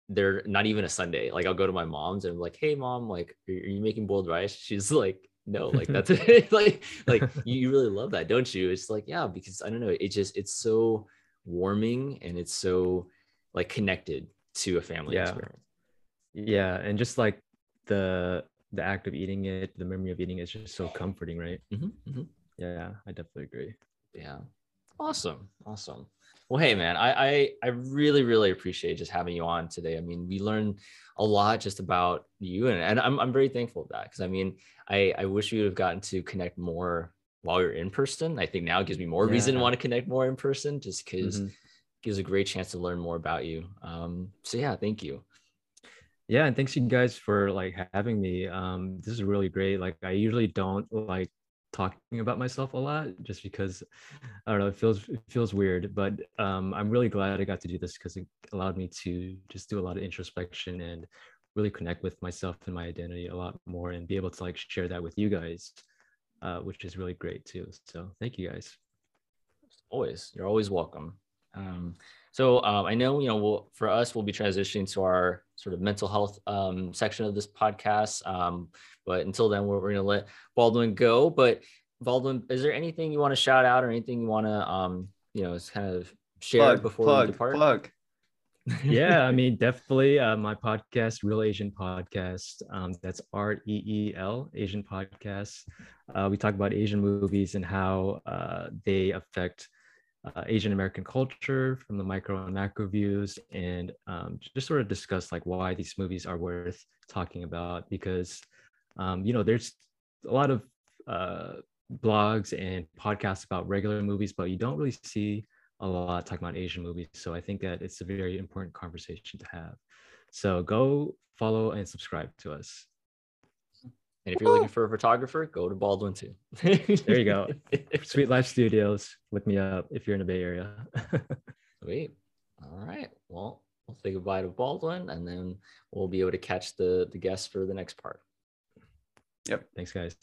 [0.08, 1.30] they're not even a Sunday.
[1.30, 4.06] Like I'll go to my mom's and I'm like, hey mom, like are you making
[4.06, 4.54] boiled rice?
[4.68, 6.50] She's like, no, like that's it.
[6.60, 8.70] like like you, really love that, don't you?
[8.70, 11.06] It's like, yeah, because I don't know, it just it's so
[11.44, 13.08] warming and it's so
[13.54, 15.22] like connected to a family Yeah.
[15.22, 15.60] experience.
[16.34, 17.38] Yeah, and just like
[17.86, 21.38] the the act of eating it, the memory of eating it is just so comforting,
[21.38, 21.60] right?
[21.72, 22.26] Mhm, mhm.
[22.58, 23.74] Yeah, I definitely agree.
[24.12, 24.38] Yeah.
[24.98, 25.48] Awesome.
[25.64, 26.06] Awesome.
[26.48, 29.96] Well, hey man, I, I I really, really appreciate just having you on today.
[29.98, 30.78] I mean, we learned
[31.18, 34.28] a lot just about you and, and I'm I'm very thankful for that because I
[34.28, 34.56] mean,
[34.88, 38.38] I, I wish we would have gotten to connect more while we were in person.
[38.38, 40.80] I think now it gives me more reason to want to connect more in person
[40.80, 41.50] just because Mhm.
[42.02, 43.68] gives a great chance to learn more about you.
[43.82, 45.24] Um, so yeah, thank you.
[46.28, 48.48] Yeah, and thanks you guys for like having me.
[48.48, 49.78] Um, this is really great.
[49.78, 51.30] Like I usually don't like
[51.76, 53.82] talking about myself a lot just because
[54.46, 57.60] I don't know, it feels it feels weird, but um I'm really glad I got
[57.62, 61.06] to do this because it allowed me to just do a lot of introspection and
[61.56, 64.56] really connect with myself and my identity a lot more and be able to like
[64.56, 65.72] share that with you guys,
[66.42, 67.66] uh, which is really great too.
[67.90, 68.76] So thank you guys.
[69.90, 71.08] always you're always welcome
[71.56, 71.94] um,
[72.36, 75.72] so um, i know you know we'll, for us we'll be transitioning to our sort
[75.72, 78.68] of mental health um, section of this podcast um,
[79.06, 81.62] but until then we're, we're going to let baldwin go but
[82.02, 85.08] baldwin is there anything you want to shout out or anything you want to um,
[85.32, 87.90] you know kind of share Plug, before plug, we depart plug.
[88.84, 92.62] yeah, I mean, definitely uh, my podcast, Reel Asian Podcast.
[92.70, 95.62] Um, that's R E E L, Asian Podcast.
[96.14, 99.68] Uh, we talk about Asian movies and how uh, they affect
[100.34, 104.88] uh, Asian American culture from the micro and macro views, and um, just sort of
[104.88, 108.40] discuss like why these movies are worth talking about because,
[108.98, 109.74] um, you know, there's
[110.28, 110.62] a lot of
[111.06, 111.54] uh,
[112.02, 115.46] blogs and podcasts about regular movies, but you don't really see
[115.80, 117.08] a lot talking about Asian movies.
[117.14, 119.76] So I think that it's a very important conversation to have.
[120.32, 122.86] So go follow and subscribe to us.
[124.26, 127.48] And if you're looking for a photographer go to baldwin too There you go.
[128.02, 130.70] Sweet Life Studios, look me up if you're in the Bay Area.
[131.82, 132.14] Sweet.
[132.62, 133.10] All right.
[133.28, 135.56] Well, we'll say goodbye to Baldwin, and then
[135.92, 138.20] we'll be able to catch the the guests for the next part.
[139.48, 139.66] Yep.
[139.76, 140.16] Thanks, guys.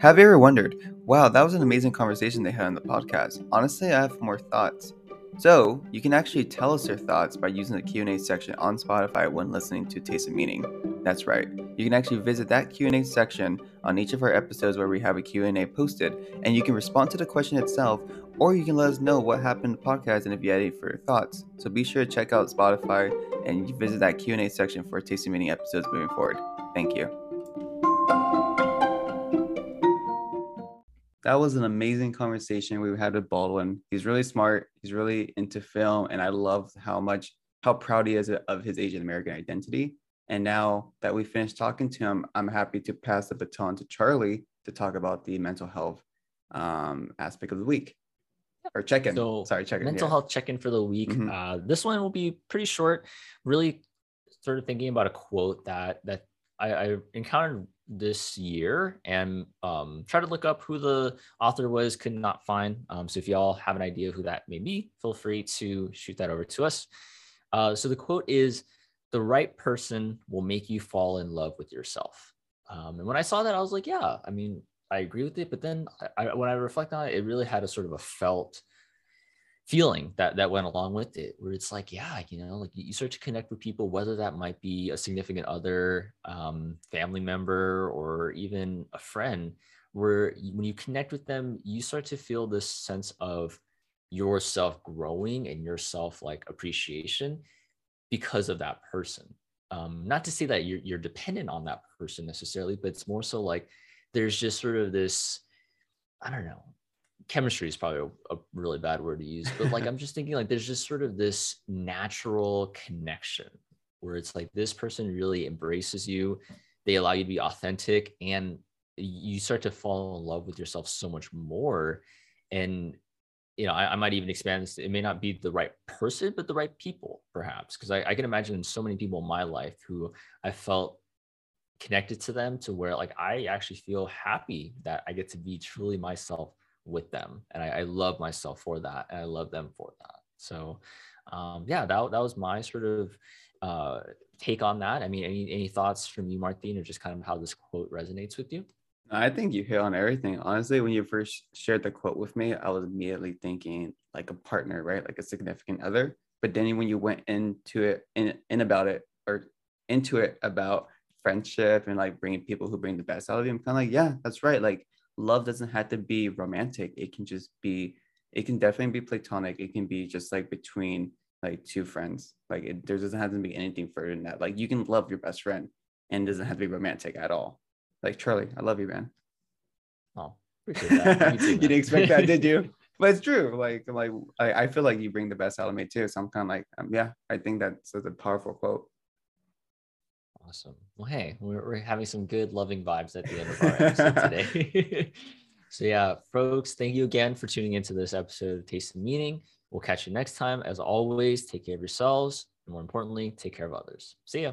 [0.00, 3.44] Have you ever wondered, wow, that was an amazing conversation they had on the podcast.
[3.50, 4.92] Honestly, I have more thoughts.
[5.36, 9.30] So, you can actually tell us your thoughts by using the Q&A section on Spotify
[9.30, 10.64] when listening to Taste of Meaning.
[11.04, 11.48] That's right.
[11.76, 15.16] You can actually visit that Q&A section on each of our episodes where we have
[15.16, 18.00] a Q&A posted, and you can respond to the question itself,
[18.38, 20.60] or you can let us know what happened in the podcast and if you had
[20.60, 21.44] any further thoughts.
[21.58, 23.12] So be sure to check out Spotify
[23.46, 26.38] and visit that Q&A section for Taste of Meaning episodes moving forward.
[26.74, 27.27] Thank you.
[31.24, 33.82] That was an amazing conversation we had with Baldwin.
[33.90, 34.68] He's really smart.
[34.80, 38.78] He's really into film, and I love how much how proud he is of his
[38.78, 39.96] Asian American identity.
[40.28, 43.84] And now that we finished talking to him, I'm happy to pass the baton to
[43.86, 46.02] Charlie to talk about the mental health
[46.52, 47.96] um, aspect of the week
[48.74, 49.14] or check-in.
[49.14, 49.84] So, Sorry, check-in.
[49.84, 50.10] Mental yeah.
[50.10, 51.10] health check in for the week.
[51.10, 51.32] Mhm.
[51.32, 53.06] Uh, this one will be pretty short.
[53.44, 53.82] Really
[54.40, 56.24] sort of thinking about a quote that that
[56.58, 61.96] I, I encountered this year and um, try to look up who the author was,
[61.96, 62.84] could not find.
[62.90, 66.18] Um, so if y'all have an idea who that may be, feel free to shoot
[66.18, 66.86] that over to us.
[67.52, 68.64] Uh, so the quote is,
[69.12, 72.34] "The right person will make you fall in love with yourself."
[72.70, 75.38] Um, and when I saw that, I was like, "Yeah, I mean, I agree with
[75.38, 75.86] it." But then
[76.16, 78.60] I, when I reflect on it, it really had a sort of a felt
[79.68, 82.92] feeling that that went along with it where it's like yeah you know like you
[82.92, 87.90] start to connect with people whether that might be a significant other um, family member
[87.90, 89.52] or even a friend
[89.92, 93.60] where when you connect with them you start to feel this sense of
[94.10, 97.38] yourself growing and yourself like appreciation
[98.10, 99.26] because of that person.
[99.70, 103.22] Um, not to say that you're, you're dependent on that person necessarily but it's more
[103.22, 103.68] so like
[104.14, 105.40] there's just sort of this
[106.22, 106.62] i don't know
[107.28, 110.34] chemistry is probably a, a, really bad word to use, but like I'm just thinking
[110.34, 113.48] like there's just sort of this natural connection
[114.00, 116.38] where it's like this person really embraces you,
[116.86, 118.58] they allow you to be authentic, and
[118.96, 122.02] you start to fall in love with yourself so much more.
[122.50, 122.96] And
[123.56, 124.78] you know, I, I might even expand this.
[124.78, 128.14] It may not be the right person, but the right people, perhaps, because I, I
[128.14, 130.12] can imagine so many people in my life who
[130.44, 130.98] I felt
[131.80, 135.58] connected to them to where like I actually feel happy that I get to be
[135.58, 136.52] truly myself
[136.88, 140.16] with them and I, I, love myself for that and i love them for that.
[140.36, 140.80] So
[141.32, 143.16] um, yeah that, that was my sort of
[143.60, 144.00] uh,
[144.38, 145.02] take on that.
[145.02, 147.90] I mean any, any thoughts from you martine or just kind of how this quote
[147.90, 148.64] resonates with you?
[149.10, 150.38] I think you hit on everything.
[150.40, 154.34] Honestly when you first shared the quote with me i was immediately thinking like a
[154.34, 155.04] partner right?
[155.04, 156.16] Like a significant other.
[156.40, 159.48] But then when you went into it in, in about it or
[159.88, 160.88] into it about
[161.22, 163.82] friendship and like bringing people who bring the best out of you i'm kind of
[163.82, 164.62] like yeah that's right.
[164.62, 164.86] Like
[165.18, 166.94] love doesn't have to be romantic.
[166.96, 167.96] It can just be,
[168.32, 169.58] it can definitely be platonic.
[169.58, 171.12] It can be just like between
[171.42, 172.34] like two friends.
[172.48, 174.40] Like it, there doesn't have to be anything further than that.
[174.40, 175.68] Like you can love your best friend
[176.10, 177.60] and it doesn't have to be romantic at all.
[178.02, 179.10] Like Charlie, I love you, man.
[180.16, 180.34] Oh,
[180.66, 181.40] appreciate that.
[181.40, 182.70] you didn't expect that, did you?
[183.00, 183.56] But it's true.
[183.56, 184.10] Like, like
[184.40, 186.08] I, I feel like you bring the best out of me too.
[186.08, 188.86] So I'm kind of like, um, yeah, I think that's a powerful quote.
[190.48, 190.74] Awesome.
[190.96, 194.14] Well, hey, we're, we're having some good loving vibes at the end of our episode
[194.14, 195.12] today.
[195.68, 199.42] so, yeah, folks, thank you again for tuning into this episode of Taste of Meaning.
[199.70, 200.62] We'll catch you next time.
[200.62, 202.46] As always, take care of yourselves.
[202.66, 204.16] And more importantly, take care of others.
[204.24, 204.52] See ya.